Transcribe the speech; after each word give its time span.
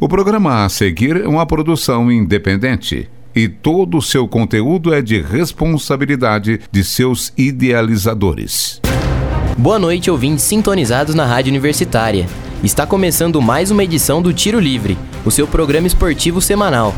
O 0.00 0.08
programa 0.08 0.64
a 0.64 0.68
seguir 0.68 1.22
é 1.22 1.28
uma 1.28 1.46
produção 1.46 2.10
independente 2.10 3.08
e 3.34 3.48
todo 3.48 3.98
o 3.98 4.02
seu 4.02 4.26
conteúdo 4.26 4.92
é 4.92 5.00
de 5.00 5.20
responsabilidade 5.20 6.60
de 6.70 6.84
seus 6.84 7.32
idealizadores. 7.36 8.80
Boa 9.56 9.78
noite, 9.78 10.10
ouvintes 10.10 10.44
sintonizados 10.44 11.14
na 11.14 11.24
Rádio 11.24 11.50
Universitária. 11.50 12.26
Está 12.62 12.84
começando 12.86 13.40
mais 13.40 13.70
uma 13.70 13.84
edição 13.84 14.20
do 14.20 14.32
Tiro 14.32 14.58
Livre, 14.58 14.98
o 15.24 15.30
seu 15.30 15.46
programa 15.46 15.86
esportivo 15.86 16.40
semanal. 16.40 16.92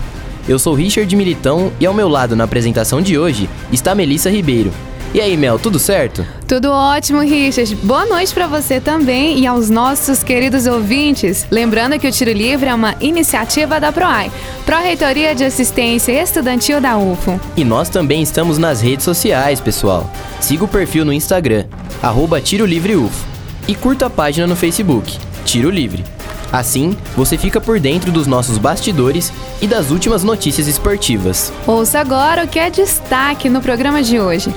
Eu 0.49 0.59
sou 0.59 0.75
Richard 0.75 1.15
Militão 1.15 1.73
e 1.79 1.85
ao 1.85 1.93
meu 1.93 2.09
lado 2.09 2.35
na 2.35 2.45
apresentação 2.45 3.03
de 3.03 3.19
hoje 3.19 3.49
está 3.71 3.95
Melissa 3.95 4.31
Ribeiro. 4.31 4.73
E 5.17 5.21
aí, 5.23 5.35
Mel, 5.35 5.59
tudo 5.59 5.79
certo? 5.79 6.27
Tudo 6.47 6.71
ótimo, 6.71 7.21
Richard. 7.21 7.75
Boa 7.77 8.05
noite 8.05 8.35
para 8.35 8.47
você 8.47 8.79
também 8.79 9.39
e 9.39 9.47
aos 9.47 9.71
nossos 9.71 10.23
queridos 10.23 10.67
ouvintes. 10.67 11.47
Lembrando 11.51 11.99
que 11.99 12.07
o 12.07 12.13
Tiro 12.13 12.33
Livre 12.33 12.69
é 12.69 12.75
uma 12.75 12.95
iniciativa 13.01 13.81
da 13.81 13.91
PROAI, 13.91 14.31
Pró-Reitoria 14.67 15.35
de 15.35 15.43
Assistência 15.43 16.13
Estudantil 16.13 16.83
da 16.83 16.99
UFO. 16.99 17.41
E 17.57 17.65
nós 17.65 17.89
também 17.89 18.21
estamos 18.21 18.59
nas 18.59 18.83
redes 18.83 19.07
sociais, 19.07 19.59
pessoal. 19.59 20.13
Siga 20.39 20.65
o 20.65 20.69
perfil 20.69 21.03
no 21.03 21.15
Instagram, 21.15 21.65
arroba 22.03 22.39
Tiro 22.39 22.67
Livre 22.67 22.95
UFO. 22.95 23.25
E 23.67 23.75
curta 23.75 24.09
a 24.09 24.11
página 24.11 24.47
no 24.47 24.55
Facebook, 24.55 25.17
Tiro 25.47 25.71
Livre. 25.71 26.05
Assim, 26.53 26.95
você 27.17 27.39
fica 27.39 27.59
por 27.59 27.81
dentro 27.81 28.13
dos 28.13 28.27
nossos 28.27 28.59
bastidores 28.59 29.33
e 29.63 29.67
das 29.67 29.91
últimas 29.91 30.23
notícias 30.23 30.69
esportivas. 30.69 31.51
Ouça 31.67 32.01
agora 32.01 32.45
o 32.45 32.49
que 32.49 32.59
é 32.59 32.69
destaque 32.69 33.49
no 33.49 33.63
programa 33.63 34.03
de 34.03 34.21
hoje. 34.21 34.55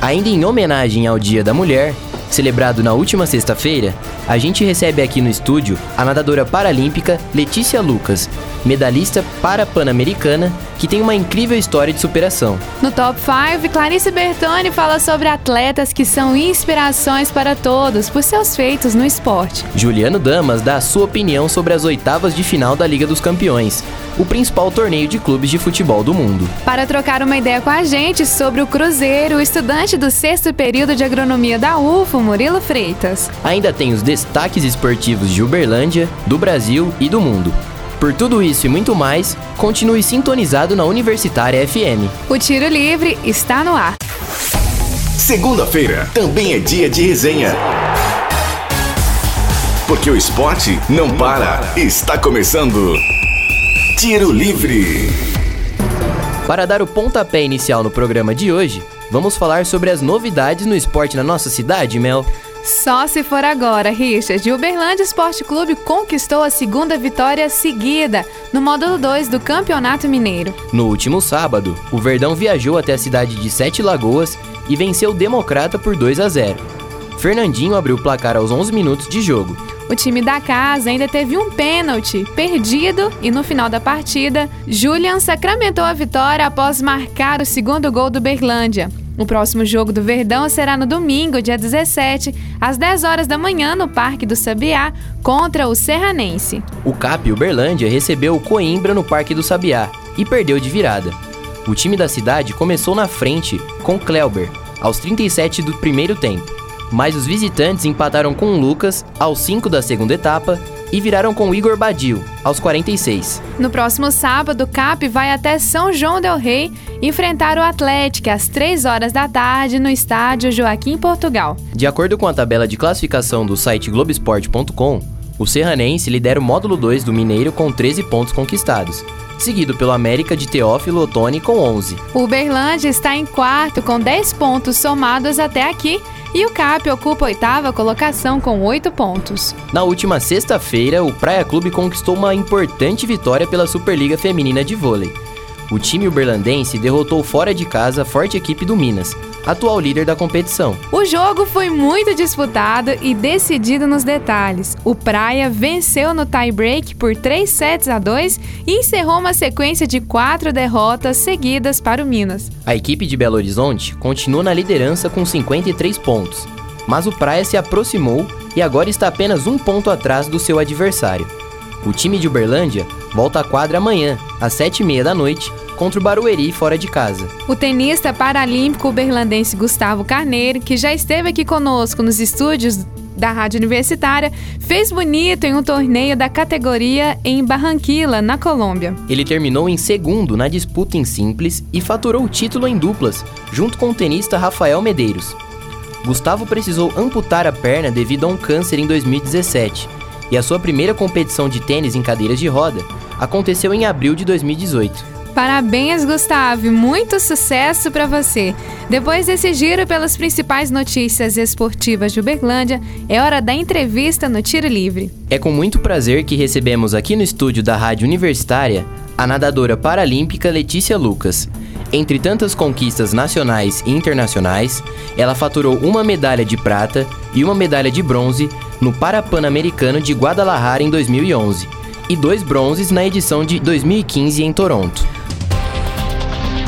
Ainda 0.00 0.30
em 0.30 0.44
homenagem 0.46 1.06
ao 1.06 1.18
Dia 1.18 1.44
da 1.44 1.52
Mulher, 1.52 1.94
celebrado 2.30 2.82
na 2.82 2.92
última 2.92 3.26
sexta-feira, 3.26 3.94
a 4.26 4.38
gente 4.38 4.64
recebe 4.64 5.02
aqui 5.02 5.20
no 5.20 5.28
estúdio 5.28 5.78
a 5.96 6.04
nadadora 6.04 6.44
paralímpica 6.44 7.18
Letícia 7.34 7.80
Lucas, 7.80 8.28
medalhista 8.64 9.24
para-pan-americana, 9.42 10.52
que 10.78 10.88
tem 10.88 11.02
uma 11.02 11.14
incrível 11.14 11.58
história 11.58 11.92
de 11.92 12.00
superação. 12.00 12.58
No 12.80 12.90
Top 12.90 13.18
5, 13.20 13.68
Clarice 13.70 14.10
Bertoni 14.10 14.70
fala 14.70 14.98
sobre 14.98 15.28
atletas 15.28 15.92
que 15.92 16.04
são 16.04 16.34
inspirações 16.34 17.30
para 17.30 17.54
todos 17.54 18.08
por 18.08 18.22
seus 18.22 18.56
feitos 18.56 18.94
no 18.94 19.04
esporte. 19.04 19.64
Juliano 19.74 20.18
Damas 20.18 20.62
dá 20.62 20.76
a 20.76 20.80
sua 20.80 21.04
opinião 21.04 21.48
sobre 21.48 21.74
as 21.74 21.84
oitavas 21.84 22.34
de 22.34 22.42
final 22.42 22.76
da 22.76 22.86
Liga 22.86 23.06
dos 23.06 23.20
Campeões, 23.20 23.84
o 24.18 24.24
principal 24.24 24.70
torneio 24.70 25.08
de 25.08 25.18
clubes 25.18 25.50
de 25.50 25.58
futebol 25.58 26.02
do 26.02 26.14
mundo. 26.14 26.48
Para 26.64 26.86
trocar 26.86 27.22
uma 27.22 27.36
ideia 27.36 27.60
com 27.60 27.70
a 27.70 27.82
gente 27.84 28.24
sobre 28.24 28.62
o 28.62 28.66
Cruzeiro, 28.66 29.36
o 29.36 29.40
estudante 29.40 29.96
do 29.96 30.10
sexto 30.10 30.52
período 30.52 30.94
de 30.94 31.04
agronomia 31.04 31.58
da 31.58 31.78
UFO, 31.78 32.19
Murilo 32.22 32.60
Freitas. 32.60 33.30
Ainda 33.42 33.72
tem 33.72 33.92
os 33.92 34.02
destaques 34.02 34.64
esportivos 34.64 35.30
de 35.30 35.42
Uberlândia, 35.42 36.08
do 36.26 36.38
Brasil 36.38 36.92
e 37.00 37.08
do 37.08 37.20
mundo. 37.20 37.52
Por 37.98 38.14
tudo 38.14 38.42
isso 38.42 38.66
e 38.66 38.68
muito 38.68 38.94
mais, 38.94 39.36
continue 39.58 40.02
sintonizado 40.02 40.74
na 40.74 40.84
Universitária 40.84 41.66
FM. 41.66 42.08
O 42.30 42.38
Tiro 42.38 42.66
Livre 42.66 43.18
está 43.24 43.62
no 43.62 43.76
ar. 43.76 43.96
Segunda-feira 45.18 46.10
também 46.14 46.54
é 46.54 46.58
dia 46.58 46.88
de 46.88 47.06
resenha. 47.06 47.54
Porque 49.86 50.10
o 50.10 50.16
esporte 50.16 50.78
não 50.88 51.10
para. 51.10 51.60
Está 51.76 52.16
começando. 52.16 52.94
Tiro 53.98 54.32
Livre. 54.32 55.10
Para 56.46 56.66
dar 56.66 56.80
o 56.80 56.86
pontapé 56.86 57.42
inicial 57.42 57.82
no 57.82 57.90
programa 57.90 58.34
de 58.34 58.50
hoje, 58.50 58.82
vamos 59.10 59.36
falar 59.36 59.66
sobre 59.66 59.90
as 59.90 60.00
novidades 60.00 60.66
no 60.66 60.76
esporte 60.76 61.16
na 61.16 61.24
nossa 61.24 61.50
cidade, 61.50 61.98
Mel. 61.98 62.24
Só 62.62 63.06
se 63.06 63.22
for 63.22 63.42
agora, 63.42 63.90
Richard. 63.90 64.50
O 64.50 64.54
Uberlândia 64.54 65.02
Esporte 65.02 65.42
Clube 65.42 65.74
conquistou 65.74 66.42
a 66.42 66.50
segunda 66.50 66.98
vitória 66.98 67.48
seguida 67.48 68.24
no 68.52 68.60
módulo 68.60 68.98
2 68.98 69.28
do 69.28 69.40
Campeonato 69.40 70.08
Mineiro. 70.08 70.54
No 70.72 70.86
último 70.86 71.20
sábado, 71.20 71.74
o 71.90 71.98
Verdão 71.98 72.34
viajou 72.34 72.76
até 72.76 72.92
a 72.92 72.98
cidade 72.98 73.36
de 73.36 73.50
Sete 73.50 73.82
Lagoas 73.82 74.38
e 74.68 74.76
venceu 74.76 75.10
o 75.10 75.14
Democrata 75.14 75.78
por 75.78 75.96
2 75.96 76.20
a 76.20 76.28
0. 76.28 76.58
Fernandinho 77.18 77.74
abriu 77.74 77.96
o 77.96 78.02
placar 78.02 78.36
aos 78.36 78.50
11 78.50 78.72
minutos 78.72 79.08
de 79.08 79.22
jogo. 79.22 79.56
O 79.90 79.96
time 79.96 80.22
da 80.22 80.40
casa 80.40 80.88
ainda 80.88 81.08
teve 81.08 81.36
um 81.36 81.50
pênalti 81.50 82.24
perdido 82.36 83.10
e 83.20 83.28
no 83.28 83.42
final 83.42 83.68
da 83.68 83.80
partida, 83.80 84.48
Julian 84.64 85.18
sacramentou 85.18 85.82
a 85.82 85.92
vitória 85.92 86.46
após 86.46 86.80
marcar 86.80 87.40
o 87.42 87.44
segundo 87.44 87.90
gol 87.90 88.08
do 88.08 88.20
Berlândia. 88.20 88.88
O 89.18 89.26
próximo 89.26 89.64
jogo 89.64 89.92
do 89.92 90.00
Verdão 90.00 90.48
será 90.48 90.76
no 90.76 90.86
domingo, 90.86 91.42
dia 91.42 91.58
17, 91.58 92.32
às 92.60 92.78
10 92.78 93.02
horas 93.02 93.26
da 93.26 93.36
manhã, 93.36 93.74
no 93.74 93.88
Parque 93.88 94.24
do 94.24 94.36
Sabiá, 94.36 94.92
contra 95.24 95.66
o 95.66 95.74
Serranense. 95.74 96.62
O 96.84 96.92
CAP 96.92 97.32
Uberlândia 97.32 97.90
recebeu 97.90 98.36
o 98.36 98.40
Coimbra 98.40 98.94
no 98.94 99.02
Parque 99.02 99.34
do 99.34 99.42
Sabiá 99.42 99.90
e 100.16 100.24
perdeu 100.24 100.60
de 100.60 100.70
virada. 100.70 101.10
O 101.66 101.74
time 101.74 101.96
da 101.96 102.08
cidade 102.08 102.54
começou 102.54 102.94
na 102.94 103.08
frente 103.08 103.58
com 103.82 103.98
Kleuber, 103.98 104.48
aos 104.80 105.00
37 105.00 105.62
do 105.62 105.74
primeiro 105.78 106.14
tempo, 106.14 106.59
mas 106.90 107.14
os 107.14 107.26
visitantes 107.26 107.84
empataram 107.84 108.34
com 108.34 108.46
o 108.46 108.60
Lucas 108.60 109.04
aos 109.18 109.38
5 109.40 109.68
da 109.68 109.82
segunda 109.82 110.14
etapa 110.14 110.58
e 110.92 111.00
viraram 111.00 111.32
com 111.32 111.54
Igor 111.54 111.76
Badil, 111.76 112.22
aos 112.42 112.58
46. 112.58 113.40
No 113.58 113.70
próximo 113.70 114.10
sábado, 114.10 114.64
o 114.64 114.66
CAP 114.66 115.08
vai 115.08 115.32
até 115.32 115.58
São 115.58 115.92
João 115.92 116.20
del 116.20 116.36
Rei 116.36 116.72
enfrentar 117.00 117.56
o 117.56 117.62
Atlético 117.62 118.30
às 118.30 118.48
3 118.48 118.84
horas 118.84 119.12
da 119.12 119.28
tarde 119.28 119.78
no 119.78 119.88
estádio 119.88 120.50
Joaquim 120.50 120.98
Portugal. 120.98 121.56
De 121.74 121.86
acordo 121.86 122.18
com 122.18 122.26
a 122.26 122.34
tabela 122.34 122.66
de 122.66 122.76
classificação 122.76 123.46
do 123.46 123.56
site 123.56 123.90
Globesport.com, 123.90 125.00
o 125.38 125.46
Serranense 125.46 126.10
lidera 126.10 126.38
o 126.38 126.42
módulo 126.42 126.76
2 126.76 127.04
do 127.04 127.12
Mineiro 127.12 127.50
com 127.50 127.72
13 127.72 128.02
pontos 128.02 128.32
conquistados, 128.32 129.02
seguido 129.38 129.74
pelo 129.74 129.92
América 129.92 130.36
de 130.36 130.46
Teófilo 130.46 131.00
Otoni 131.00 131.40
com 131.40 131.58
11. 131.58 131.96
O 132.12 132.24
Uberlândia 132.24 132.88
está 132.88 133.16
em 133.16 133.24
quarto 133.24 133.80
com 133.80 133.98
10 133.98 134.34
pontos 134.34 134.76
somados 134.76 135.38
até 135.38 135.62
aqui 135.62 135.98
e 136.34 136.46
o 136.46 136.50
CAP 136.50 136.88
ocupa 136.90 137.24
a 137.24 137.28
oitava 137.28 137.72
colocação 137.72 138.40
com 138.40 138.60
oito 138.62 138.90
pontos. 138.90 139.54
Na 139.72 139.82
última 139.82 140.20
sexta-feira, 140.20 141.02
o 141.02 141.12
Praia 141.12 141.44
Clube 141.44 141.70
conquistou 141.70 142.14
uma 142.14 142.34
importante 142.34 143.06
vitória 143.06 143.46
pela 143.46 143.66
Superliga 143.66 144.16
Feminina 144.16 144.64
de 144.64 144.74
Vôlei. 144.74 145.12
O 145.70 145.78
time 145.78 146.08
uberlandense 146.08 146.78
derrotou 146.78 147.22
fora 147.22 147.54
de 147.54 147.64
casa 147.64 148.02
a 148.02 148.04
forte 148.04 148.36
equipe 148.36 148.64
do 148.64 148.76
Minas, 148.76 149.16
atual 149.46 149.78
líder 149.78 150.04
da 150.04 150.16
competição. 150.16 150.76
O 150.90 151.04
jogo 151.04 151.46
foi 151.46 151.70
muito 151.70 152.12
disputado 152.14 152.90
e 153.00 153.14
decidido 153.14 153.86
nos 153.86 154.02
detalhes. 154.02 154.76
O 154.84 154.96
Praia 154.96 155.48
venceu 155.48 156.12
no 156.12 156.26
tie-break 156.26 156.96
por 156.96 157.14
3 157.14 157.48
sets 157.48 157.88
a 157.88 158.00
2 158.00 158.40
e 158.66 158.80
encerrou 158.80 159.20
uma 159.20 159.32
sequência 159.32 159.86
de 159.86 160.00
quatro 160.00 160.52
derrotas 160.52 161.16
seguidas 161.18 161.80
para 161.80 162.02
o 162.02 162.06
Minas. 162.06 162.50
A 162.66 162.74
equipe 162.74 163.06
de 163.06 163.16
Belo 163.16 163.36
Horizonte 163.36 163.94
continua 163.94 164.42
na 164.42 164.52
liderança 164.52 165.08
com 165.08 165.24
53 165.24 165.98
pontos, 165.98 166.48
mas 166.88 167.06
o 167.06 167.12
Praia 167.12 167.44
se 167.44 167.56
aproximou 167.56 168.26
e 168.56 168.60
agora 168.60 168.90
está 168.90 169.06
apenas 169.06 169.46
um 169.46 169.56
ponto 169.56 169.88
atrás 169.88 170.26
do 170.26 170.38
seu 170.38 170.58
adversário. 170.58 171.39
O 171.84 171.92
time 171.92 172.18
de 172.18 172.28
Uberlândia 172.28 172.86
volta 173.14 173.40
à 173.40 173.44
quadra 173.44 173.78
amanhã, 173.78 174.18
às 174.40 174.52
7h30 174.54 175.02
da 175.02 175.14
noite, 175.14 175.50
contra 175.76 175.98
o 175.98 176.02
Barueri 176.02 176.52
fora 176.52 176.76
de 176.76 176.86
casa. 176.86 177.26
O 177.48 177.56
tenista 177.56 178.12
paralímpico 178.12 178.88
uberlandense 178.88 179.56
Gustavo 179.56 180.04
Carneiro, 180.04 180.60
que 180.60 180.76
já 180.76 180.92
esteve 180.92 181.30
aqui 181.30 181.42
conosco 181.42 182.02
nos 182.02 182.20
estúdios 182.20 182.84
da 183.16 183.32
Rádio 183.32 183.58
Universitária, 183.58 184.30
fez 184.60 184.92
bonito 184.92 185.44
em 185.44 185.54
um 185.54 185.62
torneio 185.62 186.16
da 186.16 186.28
categoria 186.28 187.18
em 187.24 187.42
Barranquilla, 187.42 188.20
na 188.20 188.36
Colômbia. 188.36 188.94
Ele 189.08 189.24
terminou 189.24 189.68
em 189.68 189.78
segundo 189.78 190.36
na 190.36 190.48
disputa 190.48 190.98
em 190.98 191.04
simples 191.04 191.64
e 191.72 191.80
faturou 191.80 192.24
o 192.24 192.28
título 192.28 192.68
em 192.68 192.76
duplas, 192.76 193.24
junto 193.52 193.78
com 193.78 193.90
o 193.90 193.94
tenista 193.94 194.36
Rafael 194.36 194.80
Medeiros. 194.82 195.34
Gustavo 196.04 196.46
precisou 196.46 196.92
amputar 196.96 197.46
a 197.46 197.52
perna 197.52 197.90
devido 197.90 198.24
a 198.24 198.28
um 198.28 198.36
câncer 198.36 198.78
em 198.78 198.86
2017 198.86 200.00
e 200.30 200.36
a 200.36 200.42
sua 200.42 200.58
primeira 200.58 200.94
competição 200.94 201.48
de 201.48 201.60
tênis 201.60 201.94
em 201.94 202.02
cadeiras 202.02 202.38
de 202.38 202.48
roda 202.48 202.84
aconteceu 203.18 203.74
em 203.74 203.84
abril 203.84 204.14
de 204.14 204.24
2018. 204.24 205.20
Parabéns, 205.34 206.04
Gustavo! 206.04 206.70
Muito 206.70 207.20
sucesso 207.20 207.90
para 207.90 208.06
você! 208.06 208.54
Depois 208.88 209.26
desse 209.26 209.54
giro 209.54 209.86
pelas 209.86 210.16
principais 210.16 210.70
notícias 210.70 211.36
esportivas 211.36 212.12
de 212.12 212.20
Uberlândia, 212.20 212.80
é 213.08 213.22
hora 213.22 213.40
da 213.40 213.52
entrevista 213.52 214.28
no 214.28 214.42
Tiro 214.42 214.66
Livre. 214.66 215.10
É 215.30 215.38
com 215.38 215.52
muito 215.52 215.78
prazer 215.78 216.24
que 216.24 216.34
recebemos 216.34 216.94
aqui 216.94 217.14
no 217.14 217.22
estúdio 217.22 217.62
da 217.62 217.76
Rádio 217.76 218.06
Universitária 218.06 218.84
a 219.16 219.26
nadadora 219.26 219.76
paralímpica 219.76 220.50
Letícia 220.50 220.96
Lucas. 220.96 221.48
Entre 221.92 222.18
tantas 222.18 222.54
conquistas 222.54 223.12
nacionais 223.12 223.82
e 223.84 223.90
internacionais, 223.90 224.82
ela 225.16 225.34
faturou 225.34 225.76
uma 225.78 226.04
medalha 226.04 226.44
de 226.44 226.56
prata 226.56 227.06
e 227.34 227.44
uma 227.44 227.54
medalha 227.54 227.90
de 227.90 228.02
bronze 228.02 228.48
no 228.80 228.92
Parapan-Americano 228.92 230.00
de 230.00 230.12
Guadalajara 230.14 230.82
em 230.82 230.90
2011 230.90 231.68
e 232.08 232.16
dois 232.16 232.42
bronzes 232.42 232.90
na 232.90 233.04
edição 233.04 233.44
de 233.44 233.60
2015 233.60 234.42
em 234.42 234.52
Toronto. 234.52 235.06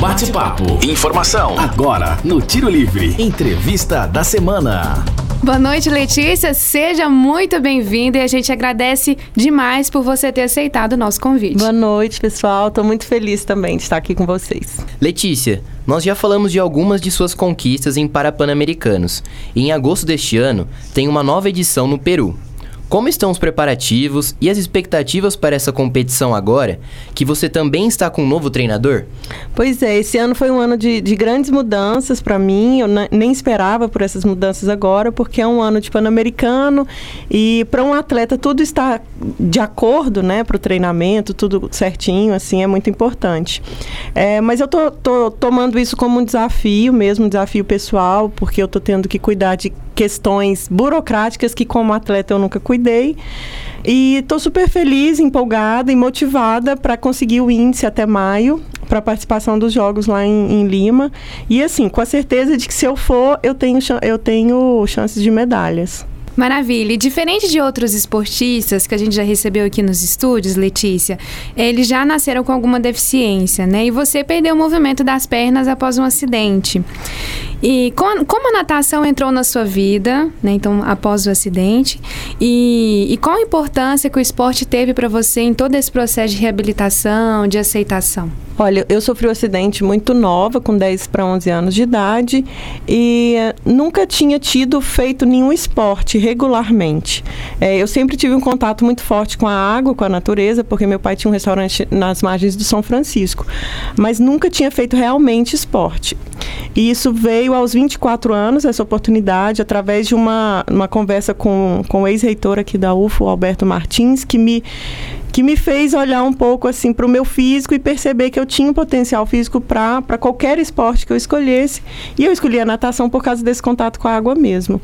Bate-papo. 0.00 0.84
Informação. 0.84 1.56
Agora, 1.58 2.19
no 2.24 2.40
Tiro 2.40 2.69
Livre. 2.69 3.14
Entrevista 3.22 4.06
da 4.06 4.24
semana. 4.24 5.04
Boa 5.43 5.59
noite, 5.59 5.91
Letícia. 5.91 6.55
Seja 6.55 7.09
muito 7.09 7.61
bem-vinda 7.61 8.17
e 8.17 8.21
a 8.21 8.29
gente 8.29 8.53
agradece 8.53 9.19
demais 9.35 9.91
por 9.91 10.00
você 10.00 10.31
ter 10.31 10.43
aceitado 10.43 10.93
o 10.93 10.97
nosso 10.97 11.21
convite. 11.21 11.59
Boa 11.59 11.73
noite, 11.73 12.21
pessoal. 12.21 12.69
Estou 12.69 12.85
muito 12.85 13.05
feliz 13.05 13.44
também 13.44 13.77
de 13.77 13.83
estar 13.83 13.97
aqui 13.97 14.15
com 14.15 14.25
vocês. 14.25 14.79
Letícia, 15.00 15.61
nós 15.85 16.05
já 16.05 16.15
falamos 16.15 16.53
de 16.53 16.61
algumas 16.61 17.00
de 17.00 17.11
suas 17.11 17.35
conquistas 17.35 17.97
em 17.97 18.06
Parapan-Americanos. 18.06 19.21
E 19.53 19.62
em 19.62 19.73
agosto 19.73 20.06
deste 20.06 20.37
ano, 20.37 20.69
tem 20.94 21.09
uma 21.09 21.25
nova 21.25 21.49
edição 21.49 21.89
no 21.89 21.99
Peru. 21.99 22.39
Como 22.93 23.09
estão 23.09 23.31
os 23.31 23.39
preparativos 23.39 24.37
e 24.39 24.50
as 24.50 24.59
expectativas 24.59 25.35
para 25.35 25.56
essa 25.56 25.73
competição 25.73 26.35
agora, 26.35 26.79
que 27.15 27.25
você 27.25 27.49
também 27.49 27.89
está 27.89 28.11
com 28.11 28.23
um 28.23 28.29
novo 28.29 28.50
treinador? 28.50 29.05
Pois 29.55 29.83
é, 29.83 29.97
esse 29.99 30.19
ano 30.19 30.35
foi 30.35 30.50
um 30.50 30.59
ano 30.59 30.77
de, 30.77 31.00
de 31.00 31.17
grandes 31.17 31.49
mudanças 31.50 32.21
para 32.21 32.39
mim. 32.39 32.81
Eu 32.81 32.89
nem 33.11 33.33
esperava 33.33 33.89
por 33.89 34.03
essas 34.03 34.27
mudanças 34.27 34.69
agora, 34.69 35.11
porque 35.11 35.41
é 35.41 35.47
um 35.47 35.62
ano 35.62 35.81
de 35.81 35.91
Pan-Americano 35.91 36.87
e 37.31 37.67
para 37.71 37.83
um 37.83 37.94
atleta 37.94 38.37
tudo 38.37 38.62
está 38.62 39.00
de 39.41 39.59
acordo, 39.59 40.23
né, 40.23 40.44
para 40.44 40.56
o 40.56 40.59
treinamento, 40.59 41.33
tudo 41.33 41.71
certinho, 41.73 42.35
assim, 42.35 42.62
é 42.62 42.67
muito 42.67 42.91
importante. 42.91 43.62
É, 44.15 44.39
mas 44.43 44.61
eu 44.61 44.69
tô, 44.69 44.91
tô 44.91 45.31
tomando 45.31 45.79
isso 45.79 45.97
como 45.97 46.21
um 46.21 46.25
desafio 46.25 46.93
mesmo, 46.93 47.25
um 47.25 47.29
desafio 47.29 47.65
pessoal, 47.65 48.29
porque 48.29 48.62
eu 48.62 48.69
tô 48.69 48.79
tendo 48.79 49.09
que 49.09 49.19
cuidar 49.19 49.55
de 49.55 49.73
questões 49.94 50.69
burocráticas 50.69 51.55
que 51.55 51.65
como 51.65 51.93
atleta 51.93 52.35
eu 52.35 52.39
nunca 52.39 52.61
cuidei. 52.61 52.81
E 53.84 54.17
estou 54.17 54.38
super 54.38 54.69
feliz, 54.69 55.19
empolgada 55.19 55.90
e 55.90 55.96
motivada 55.96 56.76
para 56.76 56.96
conseguir 56.96 57.40
o 57.40 57.50
índice 57.50 57.84
até 57.84 58.06
maio 58.06 58.62
para 58.88 58.99
a 58.99 59.02
participação 59.02 59.58
dos 59.58 59.73
jogos 59.73 60.06
lá 60.06 60.25
em, 60.25 60.52
em, 60.52 60.67
Lima. 60.67 61.11
E 61.49 61.62
assim, 61.62 61.88
com 61.88 62.00
a 62.00 62.06
certeza 62.06 62.56
de 62.56 62.69
que 62.69 62.75
se 62.75 62.84
eu 62.84 62.94
for, 62.94 63.40
eu 63.43 63.55
tenho, 63.55 63.79
eu 64.02 64.19
tenho 64.19 64.87
chances 64.87 65.23
de 65.23 65.31
medalhas. 65.31 66.06
Maravilha. 66.37 66.93
E 66.93 66.96
diferente 66.96 67.50
de 67.50 67.61
outros 67.61 67.93
esportistas 67.93 68.87
que 68.87 68.94
a 68.94 68.99
gente 68.99 69.14
já 69.14 69.23
recebeu 69.23 69.67
aqui 69.67 69.82
nos 69.82 70.02
estúdios, 70.02 70.56
Letícia, 70.56 71.19
eles 71.56 71.87
já 71.87 72.05
nasceram 72.05 72.43
com 72.43 72.52
alguma 72.52 72.81
deficiência, 72.81 73.67
né? 73.67 73.87
E 73.87 73.90
você 73.90 74.25
perdeu 74.25 74.55
o 74.55 74.58
movimento 74.58 75.05
das 75.05 75.26
pernas 75.26 75.69
após 75.69 75.99
um 75.99 76.02
acidente. 76.02 76.82
E 77.62 77.93
com, 77.97 78.25
como 78.25 78.49
a 78.49 78.53
natação 78.59 79.05
entrou 79.05 79.31
na 79.31 79.44
sua 79.44 79.64
vida, 79.64 80.29
né? 80.43 80.53
Então, 80.53 80.82
após 80.85 81.26
o 81.26 81.31
acidente, 81.31 82.00
e, 82.41 83.06
e 83.09 83.17
qual 83.17 83.37
a 83.37 83.41
importância 83.41 84.11
que 84.11 84.19
o 84.19 84.20
esporte 84.20 84.67
teve 84.67 84.93
para 84.93 85.09
você 85.09 85.43
em 85.43 85.55
todo 85.55 85.75
esse 85.75 85.91
processo 85.91 86.35
de 86.35 86.41
reabilitação, 86.41 87.47
de 87.47 87.59
aceitação? 87.59 88.31
Olha, 88.59 88.85
eu 88.88 89.00
sofri 89.00 89.26
um 89.26 89.31
acidente 89.31 89.82
muito 89.82 90.12
nova, 90.12 90.61
com 90.61 90.76
10 90.76 91.06
para 91.06 91.25
11 91.25 91.50
anos 91.50 91.75
de 91.75 91.82
idade, 91.82 92.44
e 92.87 93.35
eh, 93.37 93.55
nunca 93.65 94.06
tinha 94.06 94.38
tido 94.38 94.81
feito 94.81 95.25
nenhum 95.25 95.53
esporte 95.53 96.19
regularmente. 96.19 97.25
É, 97.61 97.79
eu 97.79 97.87
sempre 97.87 98.17
tive 98.17 98.35
um 98.35 98.41
contato 98.41 98.85
muito 98.85 99.03
forte 99.03 99.38
com 99.38 99.49
a 99.49 99.55
água, 99.55 99.94
com 99.94 100.05
a 100.05 100.08
natureza, 100.08 100.62
porque 100.62 100.87
meu 100.87 101.00
pai 101.00 101.17
tinha 101.17 101.31
um 101.31 101.32
restaurante 101.32 101.88
nas 101.91 102.23
margens 102.23 102.55
do 102.55 102.62
São 102.62 102.82
Francisco, 102.82 103.47
mas 103.97 104.20
nunca 104.20 104.50
tinha 104.50 104.70
feito 104.70 104.97
realmente 104.97 105.56
esporte. 105.56 106.17
E 106.75 106.91
isso 106.91 107.12
veio 107.12 107.55
aos 107.55 107.75
24 107.75 108.33
anos, 108.33 108.65
essa 108.65 108.83
oportunidade, 108.83 109.61
através 109.61 110.09
de 110.09 110.15
uma, 110.15 110.65
uma 110.71 110.89
conversa 110.89 111.35
com, 111.35 111.83
com 111.89 112.03
o 112.03 112.09
ex-reitor 112.09 112.59
aqui 112.59 112.79
da 112.79 112.94
UFO, 112.94 113.27
Alberto 113.27 113.67
Martins, 113.67 114.25
que 114.25 114.39
me 114.39 114.62
que 115.33 115.43
me 115.43 115.56
fez 115.56 115.94
olhar 115.94 116.23
um 116.23 116.33
pouco 116.33 116.69
assim 116.69 116.93
para 116.93 117.06
o 117.06 117.09
meu 117.09 117.25
físico 117.25 117.73
e 117.73 117.79
perceber 117.79 118.29
que 118.29 118.39
eu 118.39 118.44
tinha 118.44 118.71
um 118.71 118.75
potencial 118.75 119.25
físico 119.25 119.62
para 119.62 120.19
qualquer 120.19 120.59
esporte 120.59 121.06
que 121.06 121.12
eu 121.12 121.17
escolhesse. 121.17 121.83
E 122.19 122.25
eu 122.27 122.31
escolhi 122.31 122.61
a 122.61 122.67
natação 122.67 123.09
por 123.09 123.23
causa 123.23 123.43
desse 123.43 123.62
contato 123.62 123.99
com 123.99 124.09
a 124.09 124.15
água 124.15 124.35
mesmo. 124.35 124.79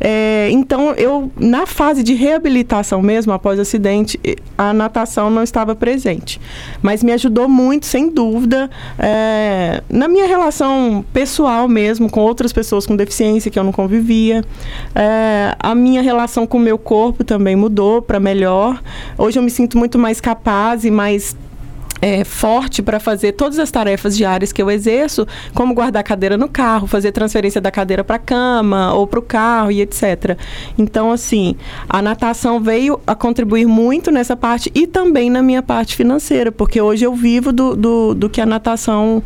É, 0.00 0.48
então, 0.50 0.92
eu, 0.94 1.30
na 1.38 1.66
fase 1.66 2.02
de 2.02 2.14
reabilitação 2.14 3.00
mesmo, 3.00 3.32
após 3.32 3.58
o 3.58 3.62
acidente, 3.62 4.18
a 4.56 4.72
natação 4.72 5.30
não 5.30 5.42
estava 5.42 5.74
presente. 5.74 6.40
Mas 6.82 7.02
me 7.02 7.12
ajudou 7.12 7.48
muito, 7.48 7.86
sem 7.86 8.10
dúvida, 8.10 8.70
é, 8.98 9.82
na 9.88 10.08
minha 10.08 10.26
relação 10.26 11.04
pessoal 11.12 11.68
mesmo, 11.68 12.10
com 12.10 12.20
outras 12.20 12.52
pessoas 12.52 12.86
com 12.86 12.96
deficiência 12.96 13.50
que 13.50 13.58
eu 13.58 13.64
não 13.64 13.72
convivia. 13.72 14.44
É, 14.94 15.54
a 15.58 15.74
minha 15.74 16.02
relação 16.02 16.46
com 16.46 16.58
o 16.58 16.60
meu 16.60 16.78
corpo 16.78 17.24
também 17.24 17.56
mudou 17.56 18.02
para 18.02 18.18
melhor. 18.20 18.82
Hoje 19.16 19.38
eu 19.38 19.42
me 19.42 19.50
sinto 19.50 19.78
muito 19.78 19.98
mais 19.98 20.20
capaz 20.20 20.84
e 20.84 20.90
mais 20.90 21.36
é, 22.00 22.24
forte 22.24 22.82
para 22.82 23.00
fazer 23.00 23.32
todas 23.32 23.58
as 23.58 23.70
tarefas 23.70 24.16
diárias 24.16 24.52
que 24.52 24.62
eu 24.62 24.70
exerço, 24.70 25.26
como 25.54 25.74
guardar 25.74 26.00
a 26.00 26.04
cadeira 26.04 26.36
no 26.36 26.48
carro, 26.48 26.86
fazer 26.86 27.12
transferência 27.12 27.60
da 27.60 27.70
cadeira 27.70 28.04
para 28.04 28.16
a 28.16 28.18
cama 28.18 28.92
ou 28.94 29.06
para 29.06 29.18
o 29.18 29.22
carro 29.22 29.70
e 29.70 29.80
etc. 29.80 30.36
Então, 30.76 31.10
assim, 31.10 31.56
a 31.88 32.02
natação 32.02 32.60
veio 32.60 33.00
a 33.06 33.14
contribuir 33.14 33.66
muito 33.66 34.10
nessa 34.10 34.36
parte 34.36 34.70
e 34.74 34.86
também 34.86 35.30
na 35.30 35.42
minha 35.42 35.62
parte 35.62 35.96
financeira, 35.96 36.52
porque 36.52 36.80
hoje 36.80 37.04
eu 37.04 37.14
vivo 37.14 37.52
do, 37.52 37.74
do, 37.74 38.14
do 38.14 38.28
que 38.28 38.40
a 38.40 38.46
natação 38.46 39.22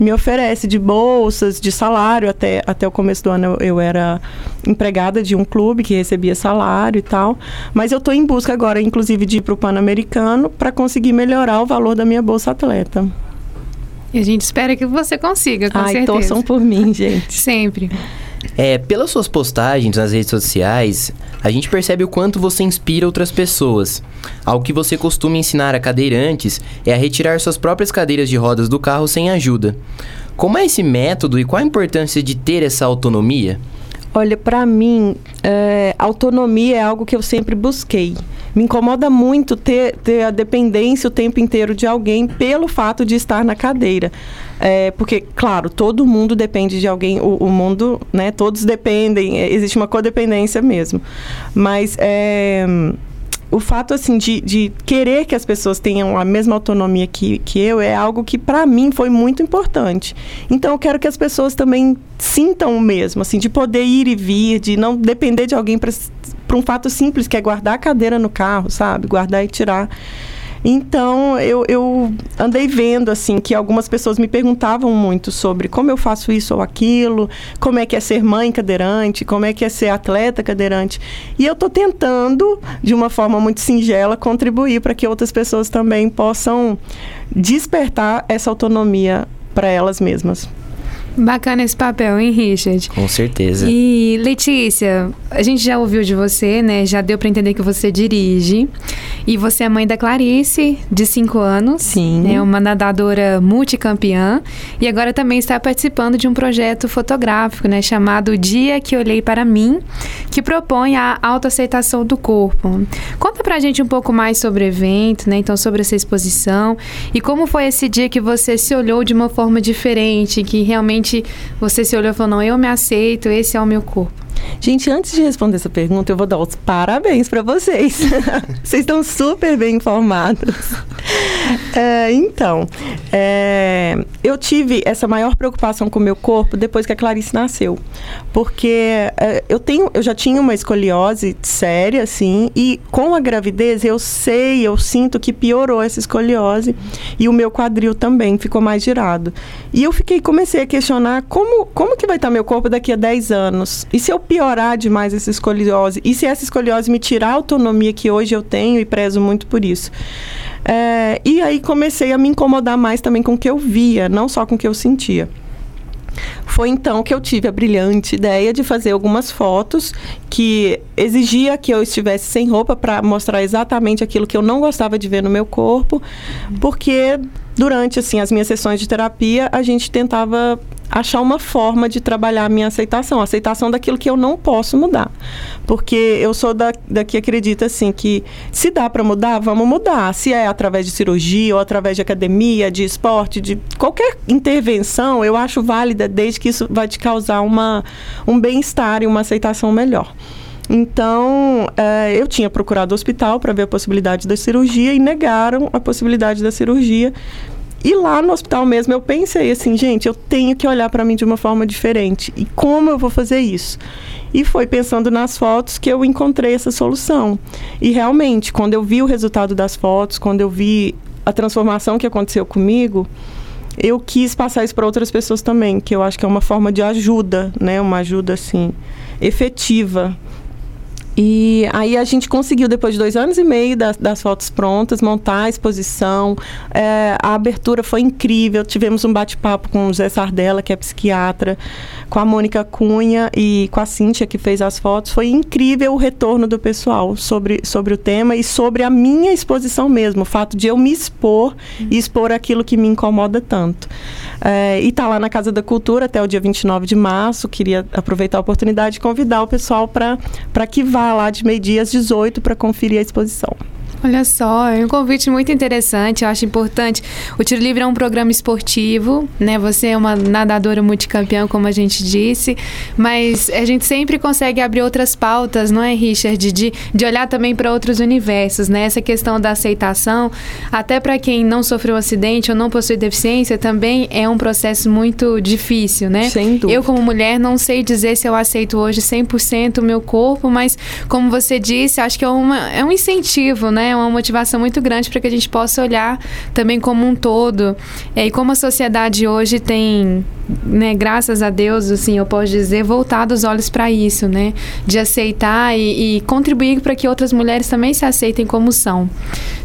me 0.00 0.12
oferece 0.12 0.66
de 0.66 0.78
bolsas, 0.78 1.60
de 1.60 1.70
salário. 1.70 2.28
Até, 2.28 2.62
até 2.66 2.88
o 2.88 2.90
começo 2.90 3.22
do 3.22 3.30
ano 3.30 3.56
eu, 3.60 3.66
eu 3.66 3.80
era 3.80 4.20
empregada 4.66 5.22
de 5.22 5.36
um 5.36 5.44
clube 5.44 5.82
que 5.82 5.94
recebia 5.94 6.34
salário 6.34 6.98
e 6.98 7.02
tal. 7.02 7.38
Mas 7.74 7.92
eu 7.92 7.98
estou 7.98 8.14
em 8.14 8.24
busca 8.24 8.52
agora, 8.52 8.80
inclusive, 8.80 9.26
de 9.26 9.36
ir 9.36 9.42
para 9.42 9.54
o 9.54 9.56
Pan-Americano 9.56 10.48
para 10.48 10.72
conseguir 10.72 11.12
melhorar 11.12 11.60
o 11.60 11.66
valor 11.66 11.94
da 11.94 12.04
minha 12.04 12.22
bolsa 12.22 12.52
atleta. 12.52 13.06
E 14.12 14.18
a 14.18 14.24
gente 14.24 14.40
espera 14.40 14.74
que 14.74 14.86
você 14.86 15.16
consiga, 15.16 15.70
com 15.70 15.78
Ai, 15.78 15.92
certeza. 15.92 16.12
torçam 16.12 16.42
por 16.42 16.60
mim, 16.60 16.92
gente. 16.92 17.32
Sempre. 17.32 17.90
É, 18.56 18.78
pelas 18.78 19.10
suas 19.10 19.28
postagens 19.28 19.96
nas 19.96 20.12
redes 20.12 20.30
sociais, 20.30 21.12
a 21.42 21.50
gente 21.50 21.68
percebe 21.68 22.04
o 22.04 22.08
quanto 22.08 22.40
você 22.40 22.62
inspira 22.62 23.06
outras 23.06 23.30
pessoas. 23.30 24.02
Algo 24.44 24.64
que 24.64 24.72
você 24.72 24.96
costuma 24.96 25.36
ensinar 25.36 25.74
a 25.74 25.80
cadeirantes 25.80 26.60
é 26.86 26.92
a 26.92 26.96
retirar 26.96 27.38
suas 27.40 27.58
próprias 27.58 27.92
cadeiras 27.92 28.28
de 28.28 28.36
rodas 28.36 28.68
do 28.68 28.78
carro 28.78 29.06
sem 29.06 29.30
ajuda. 29.30 29.76
Como 30.36 30.56
é 30.56 30.64
esse 30.64 30.82
método 30.82 31.38
e 31.38 31.44
qual 31.44 31.60
a 31.60 31.66
importância 31.66 32.22
de 32.22 32.34
ter 32.34 32.62
essa 32.62 32.86
autonomia? 32.86 33.60
Olha, 34.12 34.36
para 34.36 34.66
mim, 34.66 35.14
é, 35.42 35.94
autonomia 35.98 36.78
é 36.78 36.82
algo 36.82 37.06
que 37.06 37.14
eu 37.14 37.22
sempre 37.22 37.54
busquei. 37.54 38.16
Me 38.54 38.64
incomoda 38.64 39.08
muito 39.08 39.56
ter, 39.56 39.96
ter 39.96 40.24
a 40.24 40.30
dependência 40.30 41.08
o 41.08 41.10
tempo 41.10 41.40
inteiro 41.40 41.74
de 41.74 41.86
alguém 41.86 42.26
pelo 42.26 42.66
fato 42.66 43.04
de 43.04 43.14
estar 43.14 43.44
na 43.44 43.54
cadeira. 43.54 44.10
É, 44.58 44.90
porque, 44.90 45.22
claro, 45.34 45.70
todo 45.70 46.04
mundo 46.04 46.36
depende 46.36 46.80
de 46.80 46.86
alguém, 46.86 47.20
o, 47.20 47.36
o, 47.36 47.48
mundo, 47.48 48.00
né? 48.12 48.30
Todos 48.30 48.64
dependem, 48.64 49.38
existe 49.38 49.76
uma 49.76 49.88
codependência 49.88 50.60
mesmo. 50.60 51.00
Mas 51.54 51.96
é, 51.98 52.66
o 53.50 53.58
fato 53.58 53.92
assim 53.92 54.16
de, 54.16 54.40
de 54.40 54.72
querer 54.86 55.24
que 55.24 55.34
as 55.34 55.44
pessoas 55.44 55.78
tenham 55.78 56.16
a 56.16 56.24
mesma 56.24 56.54
autonomia 56.54 57.06
que, 57.06 57.38
que 57.38 57.58
eu 57.58 57.80
é 57.80 57.94
algo 57.94 58.22
que 58.22 58.38
para 58.38 58.64
mim 58.64 58.92
foi 58.92 59.10
muito 59.10 59.42
importante. 59.42 60.14
Então 60.48 60.72
eu 60.72 60.78
quero 60.78 60.98
que 60.98 61.08
as 61.08 61.16
pessoas 61.16 61.54
também 61.54 61.96
sintam 62.18 62.76
o 62.76 62.80
mesmo, 62.80 63.22
assim, 63.22 63.38
de 63.38 63.48
poder 63.48 63.84
ir 63.84 64.06
e 64.06 64.14
vir, 64.14 64.60
de 64.60 64.76
não 64.76 64.96
depender 64.96 65.46
de 65.46 65.54
alguém 65.54 65.78
para 65.78 66.56
um 66.56 66.62
fato 66.62 66.88
simples 66.88 67.26
que 67.26 67.36
é 67.36 67.40
guardar 67.40 67.74
a 67.74 67.78
cadeira 67.78 68.18
no 68.18 68.28
carro, 68.28 68.70
sabe? 68.70 69.08
Guardar 69.08 69.44
e 69.44 69.48
tirar. 69.48 69.88
Então, 70.64 71.38
eu, 71.38 71.64
eu 71.68 72.12
andei 72.38 72.68
vendo, 72.68 73.10
assim, 73.10 73.38
que 73.40 73.54
algumas 73.54 73.88
pessoas 73.88 74.18
me 74.18 74.28
perguntavam 74.28 74.92
muito 74.92 75.32
sobre 75.32 75.68
como 75.68 75.90
eu 75.90 75.96
faço 75.96 76.30
isso 76.30 76.54
ou 76.54 76.60
aquilo, 76.60 77.28
como 77.58 77.78
é 77.78 77.86
que 77.86 77.96
é 77.96 78.00
ser 78.00 78.22
mãe 78.22 78.52
cadeirante, 78.52 79.24
como 79.24 79.44
é 79.44 79.52
que 79.52 79.64
é 79.64 79.68
ser 79.68 79.88
atleta 79.88 80.42
cadeirante. 80.42 81.00
E 81.38 81.46
eu 81.46 81.54
estou 81.54 81.70
tentando, 81.70 82.60
de 82.82 82.94
uma 82.94 83.08
forma 83.08 83.40
muito 83.40 83.60
singela, 83.60 84.16
contribuir 84.16 84.80
para 84.80 84.94
que 84.94 85.06
outras 85.06 85.32
pessoas 85.32 85.68
também 85.68 86.08
possam 86.08 86.78
despertar 87.34 88.24
essa 88.28 88.50
autonomia 88.50 89.26
para 89.54 89.68
elas 89.68 90.00
mesmas. 90.00 90.48
Bacana 91.16 91.62
esse 91.62 91.76
papel, 91.76 92.18
hein, 92.18 92.30
Richard? 92.30 92.88
Com 92.90 93.06
certeza. 93.08 93.66
E 93.68 94.18
Letícia, 94.22 95.10
a 95.30 95.42
gente 95.42 95.62
já 95.62 95.78
ouviu 95.78 96.02
de 96.02 96.14
você, 96.14 96.62
né? 96.62 96.86
Já 96.86 97.00
deu 97.00 97.18
para 97.18 97.28
entender 97.28 97.54
que 97.54 97.62
você 97.62 97.90
dirige. 97.90 98.68
E 99.26 99.36
você 99.36 99.64
é 99.64 99.68
mãe 99.68 99.86
da 99.86 99.96
Clarice, 99.96 100.78
de 100.90 101.06
5 101.06 101.38
anos. 101.38 101.82
Sim. 101.82 102.34
É 102.34 102.40
uma 102.40 102.60
nadadora 102.60 103.40
multicampeã. 103.40 104.42
E 104.80 104.88
agora 104.88 105.12
também 105.12 105.38
está 105.38 105.58
participando 105.60 106.16
de 106.16 106.26
um 106.26 106.34
projeto 106.34 106.88
fotográfico, 106.88 107.68
né? 107.68 107.82
Chamado 107.82 108.36
Dia 108.38 108.80
que 108.80 108.96
Olhei 108.96 109.20
para 109.20 109.44
Mim, 109.44 109.80
que 110.30 110.40
propõe 110.40 110.96
a 110.96 111.18
autoaceitação 111.22 112.04
do 112.04 112.16
corpo. 112.16 112.80
Conta 113.18 113.42
pra 113.42 113.58
gente 113.58 113.82
um 113.82 113.86
pouco 113.86 114.12
mais 114.12 114.38
sobre 114.38 114.64
o 114.64 114.66
evento, 114.66 115.28
né? 115.28 115.36
Então, 115.36 115.56
sobre 115.56 115.82
essa 115.82 115.94
exposição. 115.94 116.76
E 117.12 117.20
como 117.20 117.46
foi 117.46 117.66
esse 117.66 117.88
dia 117.88 118.08
que 118.08 118.20
você 118.20 118.56
se 118.56 118.74
olhou 118.74 119.04
de 119.04 119.12
uma 119.12 119.28
forma 119.28 119.60
diferente, 119.60 120.42
que 120.42 120.62
realmente 120.62 120.99
realmente 121.00 121.24
você 121.58 121.84
se 121.84 121.96
olhou 121.96 122.10
e 122.10 122.14
falou: 122.14 122.36
não, 122.36 122.42
eu 122.42 122.56
me 122.58 122.68
aceito, 122.68 123.28
esse 123.28 123.56
é 123.56 123.60
o 123.60 123.66
meu 123.66 123.82
corpo? 123.82 124.12
Gente, 124.60 124.90
antes 124.90 125.12
de 125.12 125.22
responder 125.22 125.56
essa 125.56 125.70
pergunta, 125.70 126.12
eu 126.12 126.16
vou 126.16 126.26
dar 126.26 126.38
os 126.38 126.54
parabéns 126.54 127.28
para 127.28 127.42
vocês. 127.42 128.00
vocês 128.62 128.80
estão 128.80 129.02
super 129.02 129.56
bem 129.56 129.76
informados. 129.76 130.54
É, 131.74 132.12
então, 132.12 132.66
é, 133.12 133.96
eu 134.22 134.36
tive 134.36 134.82
essa 134.84 135.08
maior 135.08 135.34
preocupação 135.34 135.88
com 135.88 135.98
o 135.98 136.02
meu 136.02 136.14
corpo 136.14 136.56
depois 136.56 136.84
que 136.84 136.92
a 136.92 136.96
Clarice 136.96 137.32
nasceu. 137.32 137.78
Porque 138.32 139.10
é, 139.16 139.42
eu, 139.48 139.58
tenho, 139.58 139.90
eu 139.94 140.02
já 140.02 140.14
tinha 140.14 140.40
uma 140.40 140.54
escoliose 140.54 141.36
séria, 141.42 142.02
assim, 142.02 142.50
e 142.54 142.80
com 142.90 143.14
a 143.14 143.20
gravidez 143.20 143.84
eu 143.84 143.98
sei, 143.98 144.62
eu 144.62 144.76
sinto 144.76 145.18
que 145.18 145.32
piorou 145.32 145.82
essa 145.82 145.98
escoliose 145.98 146.74
e 147.18 147.28
o 147.28 147.32
meu 147.32 147.50
quadril 147.50 147.94
também 147.94 148.36
ficou 148.38 148.60
mais 148.60 148.82
girado. 148.82 149.32
E 149.72 149.82
eu 149.82 149.92
fiquei, 149.92 150.20
comecei 150.20 150.62
a 150.62 150.66
questionar 150.66 151.22
como, 151.22 151.66
como 151.66 151.96
que 151.96 152.06
vai 152.06 152.16
estar 152.16 152.30
meu 152.30 152.44
corpo 152.44 152.68
daqui 152.68 152.92
a 152.92 152.96
10 152.96 153.32
anos? 153.32 153.86
E 153.92 153.98
se 153.98 154.12
eu 154.12 154.18
piorar 154.30 154.78
demais 154.78 155.12
essa 155.12 155.28
escoliose? 155.28 156.00
E 156.04 156.14
se 156.14 156.24
essa 156.24 156.44
escoliose 156.44 156.88
me 156.88 157.00
tirar 157.00 157.30
a 157.30 157.32
autonomia 157.32 157.92
que 157.92 158.08
hoje 158.08 158.32
eu 158.32 158.44
tenho 158.44 158.78
e 158.78 158.84
prezo 158.84 159.20
muito 159.20 159.44
por 159.44 159.64
isso? 159.64 159.90
É, 160.64 161.20
e 161.24 161.42
aí 161.42 161.58
comecei 161.58 162.12
a 162.12 162.18
me 162.18 162.28
incomodar 162.28 162.78
mais 162.78 163.00
também 163.00 163.24
com 163.24 163.34
o 163.34 163.38
que 163.38 163.50
eu 163.50 163.58
via, 163.58 164.08
não 164.08 164.28
só 164.28 164.46
com 164.46 164.54
o 164.54 164.58
que 164.58 164.68
eu 164.68 164.72
sentia. 164.72 165.28
Foi 166.46 166.68
então 166.68 167.02
que 167.02 167.12
eu 167.12 167.20
tive 167.20 167.48
a 167.48 167.52
brilhante 167.52 168.14
ideia 168.14 168.52
de 168.52 168.62
fazer 168.62 168.92
algumas 168.92 169.32
fotos 169.32 169.92
que 170.28 170.80
exigia 170.96 171.58
que 171.58 171.72
eu 171.72 171.82
estivesse 171.82 172.26
sem 172.26 172.48
roupa 172.48 172.76
para 172.76 173.02
mostrar 173.02 173.42
exatamente 173.42 174.04
aquilo 174.04 174.28
que 174.28 174.36
eu 174.36 174.42
não 174.42 174.60
gostava 174.60 174.96
de 174.96 175.08
ver 175.08 175.24
no 175.24 175.30
meu 175.30 175.44
corpo, 175.44 176.00
porque 176.60 177.18
durante 177.56 177.98
assim 177.98 178.20
as 178.20 178.30
minhas 178.30 178.46
sessões 178.46 178.78
de 178.78 178.88
terapia 178.88 179.48
a 179.50 179.62
gente 179.62 179.90
tentava 179.90 180.60
achar 180.90 181.20
uma 181.20 181.38
forma 181.38 181.88
de 181.88 182.00
trabalhar 182.00 182.46
a 182.46 182.48
minha 182.48 182.66
aceitação, 182.66 183.20
a 183.20 183.24
aceitação 183.24 183.70
daquilo 183.70 183.96
que 183.96 184.10
eu 184.10 184.16
não 184.16 184.36
posso 184.36 184.76
mudar. 184.76 185.10
Porque 185.66 185.94
eu 185.94 186.34
sou 186.34 186.52
da, 186.52 186.72
da 186.88 187.04
que 187.04 187.16
acredita 187.16 187.66
assim 187.66 187.92
que 187.92 188.24
se 188.50 188.70
dá 188.70 188.90
para 188.90 189.04
mudar, 189.04 189.38
vamos 189.38 189.66
mudar. 189.66 190.12
Se 190.14 190.32
é 190.32 190.46
através 190.46 190.84
de 190.84 190.92
cirurgia 190.92 191.54
ou 191.54 191.60
através 191.60 191.96
de 191.96 192.02
academia, 192.02 192.70
de 192.70 192.82
esporte, 192.82 193.40
de 193.40 193.58
qualquer 193.78 194.18
intervenção, 194.26 195.24
eu 195.24 195.36
acho 195.36 195.62
válida 195.62 196.08
desde 196.08 196.40
que 196.40 196.48
isso 196.48 196.66
vai 196.68 196.88
te 196.88 196.98
causar 196.98 197.40
uma, 197.42 197.84
um 198.26 198.40
bem-estar 198.40 199.02
e 199.02 199.06
uma 199.06 199.20
aceitação 199.20 199.70
melhor. 199.70 200.12
Então, 200.72 201.68
é, 201.76 202.14
eu 202.16 202.28
tinha 202.28 202.48
procurado 202.48 202.92
o 202.92 202.94
hospital 202.94 203.40
para 203.40 203.52
ver 203.52 203.62
a 203.62 203.66
possibilidade 203.66 204.28
da 204.28 204.36
cirurgia 204.36 204.94
e 204.94 205.00
negaram 205.00 205.68
a 205.72 205.80
possibilidade 205.80 206.44
da 206.44 206.52
cirurgia. 206.52 207.12
E 207.82 207.94
lá 207.94 208.20
no 208.20 208.32
hospital 208.32 208.66
mesmo 208.66 208.92
eu 208.92 209.00
pensei 209.00 209.50
assim, 209.50 209.76
gente, 209.76 210.06
eu 210.06 210.14
tenho 210.14 210.54
que 210.54 210.66
olhar 210.66 210.90
para 210.90 211.04
mim 211.04 211.16
de 211.16 211.24
uma 211.24 211.36
forma 211.36 211.66
diferente. 211.66 212.32
E 212.36 212.44
como 212.44 212.90
eu 212.90 212.98
vou 212.98 213.08
fazer 213.08 213.40
isso? 213.40 213.78
E 214.32 214.44
foi 214.44 214.66
pensando 214.66 215.10
nas 215.10 215.38
fotos 215.38 215.78
que 215.78 215.90
eu 215.90 216.04
encontrei 216.04 216.54
essa 216.54 216.70
solução. 216.70 217.38
E 217.80 217.90
realmente, 217.90 218.52
quando 218.52 218.74
eu 218.74 218.82
vi 218.82 219.02
o 219.02 219.06
resultado 219.06 219.54
das 219.54 219.74
fotos, 219.74 220.18
quando 220.18 220.40
eu 220.40 220.50
vi 220.50 220.94
a 221.24 221.32
transformação 221.32 221.98
que 221.98 222.06
aconteceu 222.06 222.44
comigo, 222.44 223.06
eu 223.78 223.98
quis 223.98 224.34
passar 224.34 224.62
isso 224.62 224.74
para 224.74 224.84
outras 224.84 225.10
pessoas 225.10 225.40
também, 225.40 225.80
que 225.80 225.96
eu 225.96 226.02
acho 226.02 226.18
que 226.18 226.24
é 226.24 226.28
uma 226.28 226.40
forma 226.40 226.70
de 226.70 226.82
ajuda, 226.82 227.52
né? 227.58 227.80
Uma 227.80 227.98
ajuda 227.98 228.34
assim 228.34 228.72
efetiva 229.20 230.16
e 231.16 231.68
aí 231.72 231.96
a 231.96 232.04
gente 232.04 232.28
conseguiu, 232.28 232.68
depois 232.68 232.94
de 232.94 232.98
dois 232.98 233.16
anos 233.16 233.36
e 233.36 233.44
meio 233.44 233.76
das, 233.76 233.96
das 233.96 234.22
fotos 234.22 234.48
prontas, 234.48 235.02
montar 235.02 235.44
a 235.44 235.48
exposição. 235.48 236.36
É, 236.72 237.16
a 237.20 237.34
abertura 237.34 237.82
foi 237.82 238.00
incrível. 238.00 238.64
Tivemos 238.64 239.04
um 239.04 239.12
bate-papo 239.12 239.68
com 239.68 239.88
o 239.88 239.94
Zé 239.94 240.08
Sardella, 240.08 240.62
que 240.62 240.72
é 240.72 240.76
psiquiatra, 240.76 241.58
com 242.08 242.18
a 242.18 242.24
Mônica 242.24 242.62
Cunha 242.64 243.30
e 243.36 243.68
com 243.72 243.80
a 243.80 243.86
Cíntia, 243.86 244.26
que 244.26 244.38
fez 244.38 244.62
as 244.62 244.78
fotos. 244.78 245.12
Foi 245.12 245.28
incrível 245.28 245.94
o 245.94 245.96
retorno 245.96 246.46
do 246.46 246.58
pessoal 246.58 247.16
sobre, 247.16 247.60
sobre 247.64 247.94
o 247.94 247.98
tema 247.98 248.36
e 248.36 248.44
sobre 248.44 248.82
a 248.82 248.90
minha 248.90 249.32
exposição 249.32 249.88
mesmo. 249.88 250.22
O 250.22 250.26
fato 250.26 250.56
de 250.56 250.68
eu 250.68 250.76
me 250.76 250.92
expor 250.92 251.56
e 251.90 251.98
expor 251.98 252.30
aquilo 252.32 252.64
que 252.64 252.76
me 252.76 252.86
incomoda 252.86 253.40
tanto. 253.40 253.88
É, 254.40 254.80
e 254.80 254.88
está 254.88 255.08
lá 255.08 255.18
na 255.18 255.28
Casa 255.28 255.50
da 255.50 255.62
Cultura 255.62 256.06
até 256.06 256.22
o 256.22 256.26
dia 256.26 256.40
29 256.40 256.86
de 256.86 256.94
março. 256.94 257.48
Queria 257.48 257.84
aproveitar 257.92 258.38
a 258.38 258.40
oportunidade 258.40 258.94
de 258.94 259.00
convidar 259.00 259.42
o 259.42 259.46
pessoal 259.46 259.88
para 259.88 260.66
que 260.66 260.82
vá 260.82 260.99
lá 261.14 261.30
de 261.30 261.44
meio-dia 261.44 261.82
às 261.82 261.90
18 261.90 262.40
para 262.40 262.54
conferir 262.54 262.98
a 262.98 263.02
exposição. 263.02 263.56
Olha 264.02 264.24
só, 264.24 264.68
é 264.68 264.82
um 264.82 264.88
convite 264.88 265.28
muito 265.28 265.52
interessante, 265.52 266.24
eu 266.24 266.30
acho 266.30 266.44
importante. 266.46 267.02
O 267.38 267.44
Tiro 267.44 267.60
Livre 267.60 267.82
é 267.82 267.86
um 267.86 267.92
programa 267.92 268.30
esportivo, 268.30 269.28
né? 269.38 269.58
Você 269.58 269.88
é 269.88 269.96
uma 269.96 270.16
nadadora 270.16 270.82
multicampeã, 270.82 271.46
como 271.46 271.66
a 271.66 271.70
gente 271.70 272.02
disse, 272.02 272.56
mas 272.96 273.50
a 273.50 273.64
gente 273.66 273.84
sempre 273.84 274.18
consegue 274.18 274.60
abrir 274.60 274.80
outras 274.80 275.14
pautas, 275.14 275.70
não 275.70 275.82
é, 275.82 275.94
Richard? 275.94 276.50
De, 276.50 276.72
de 276.94 277.04
olhar 277.04 277.28
também 277.28 277.54
para 277.54 277.72
outros 277.72 278.00
universos, 278.00 278.70
né? 278.70 278.84
Essa 278.84 279.02
questão 279.02 279.38
da 279.38 279.50
aceitação, 279.50 280.30
até 280.72 280.98
para 280.98 281.18
quem 281.18 281.44
não 281.44 281.62
sofreu 281.62 281.94
um 281.94 281.98
acidente 281.98 282.50
ou 282.50 282.56
não 282.56 282.70
possui 282.70 282.96
deficiência, 282.96 283.58
também 283.58 284.08
é 284.10 284.26
um 284.26 284.38
processo 284.38 284.88
muito 284.88 285.40
difícil, 285.42 286.08
né? 286.08 286.30
Sem 286.30 286.56
dúvida. 286.56 286.72
Eu, 286.72 286.82
como 286.82 287.02
mulher, 287.02 287.38
não 287.38 287.58
sei 287.58 287.82
dizer 287.82 288.16
se 288.16 288.26
eu 288.26 288.34
aceito 288.34 288.78
hoje 288.78 289.02
100% 289.02 289.78
o 289.78 289.82
meu 289.82 290.00
corpo, 290.00 290.48
mas, 290.48 290.78
como 291.06 291.30
você 291.30 291.58
disse, 291.58 292.00
acho 292.00 292.18
que 292.18 292.24
é, 292.24 292.28
uma, 292.28 292.70
é 292.70 292.82
um 292.82 292.90
incentivo, 292.90 293.70
né? 293.70 293.89
É 293.90 293.96
uma 293.96 294.10
motivação 294.10 294.58
muito 294.60 294.80
grande 294.80 295.10
para 295.10 295.20
que 295.20 295.26
a 295.26 295.30
gente 295.30 295.48
possa 295.48 295.82
olhar 295.82 296.18
também 296.54 296.78
como 296.80 297.06
um 297.06 297.14
todo. 297.14 297.76
É, 298.14 298.26
e 298.26 298.30
como 298.30 298.52
a 298.52 298.54
sociedade 298.54 299.26
hoje 299.26 299.60
tem, 299.60 300.24
né, 300.64 300.94
graças 300.94 301.42
a 301.42 301.50
Deus, 301.50 301.90
assim, 301.90 302.18
eu 302.18 302.26
posso 302.26 302.52
dizer, 302.52 302.82
voltado 302.82 303.34
os 303.34 303.44
olhos 303.44 303.68
para 303.68 303.90
isso, 303.90 304.28
né? 304.28 304.52
De 304.86 304.98
aceitar 304.98 305.76
e, 305.78 306.16
e 306.16 306.20
contribuir 306.22 306.80
para 306.80 306.94
que 306.94 307.06
outras 307.08 307.32
mulheres 307.32 307.68
também 307.68 307.92
se 307.94 308.04
aceitem 308.04 308.46
como 308.46 308.72
são. 308.72 309.08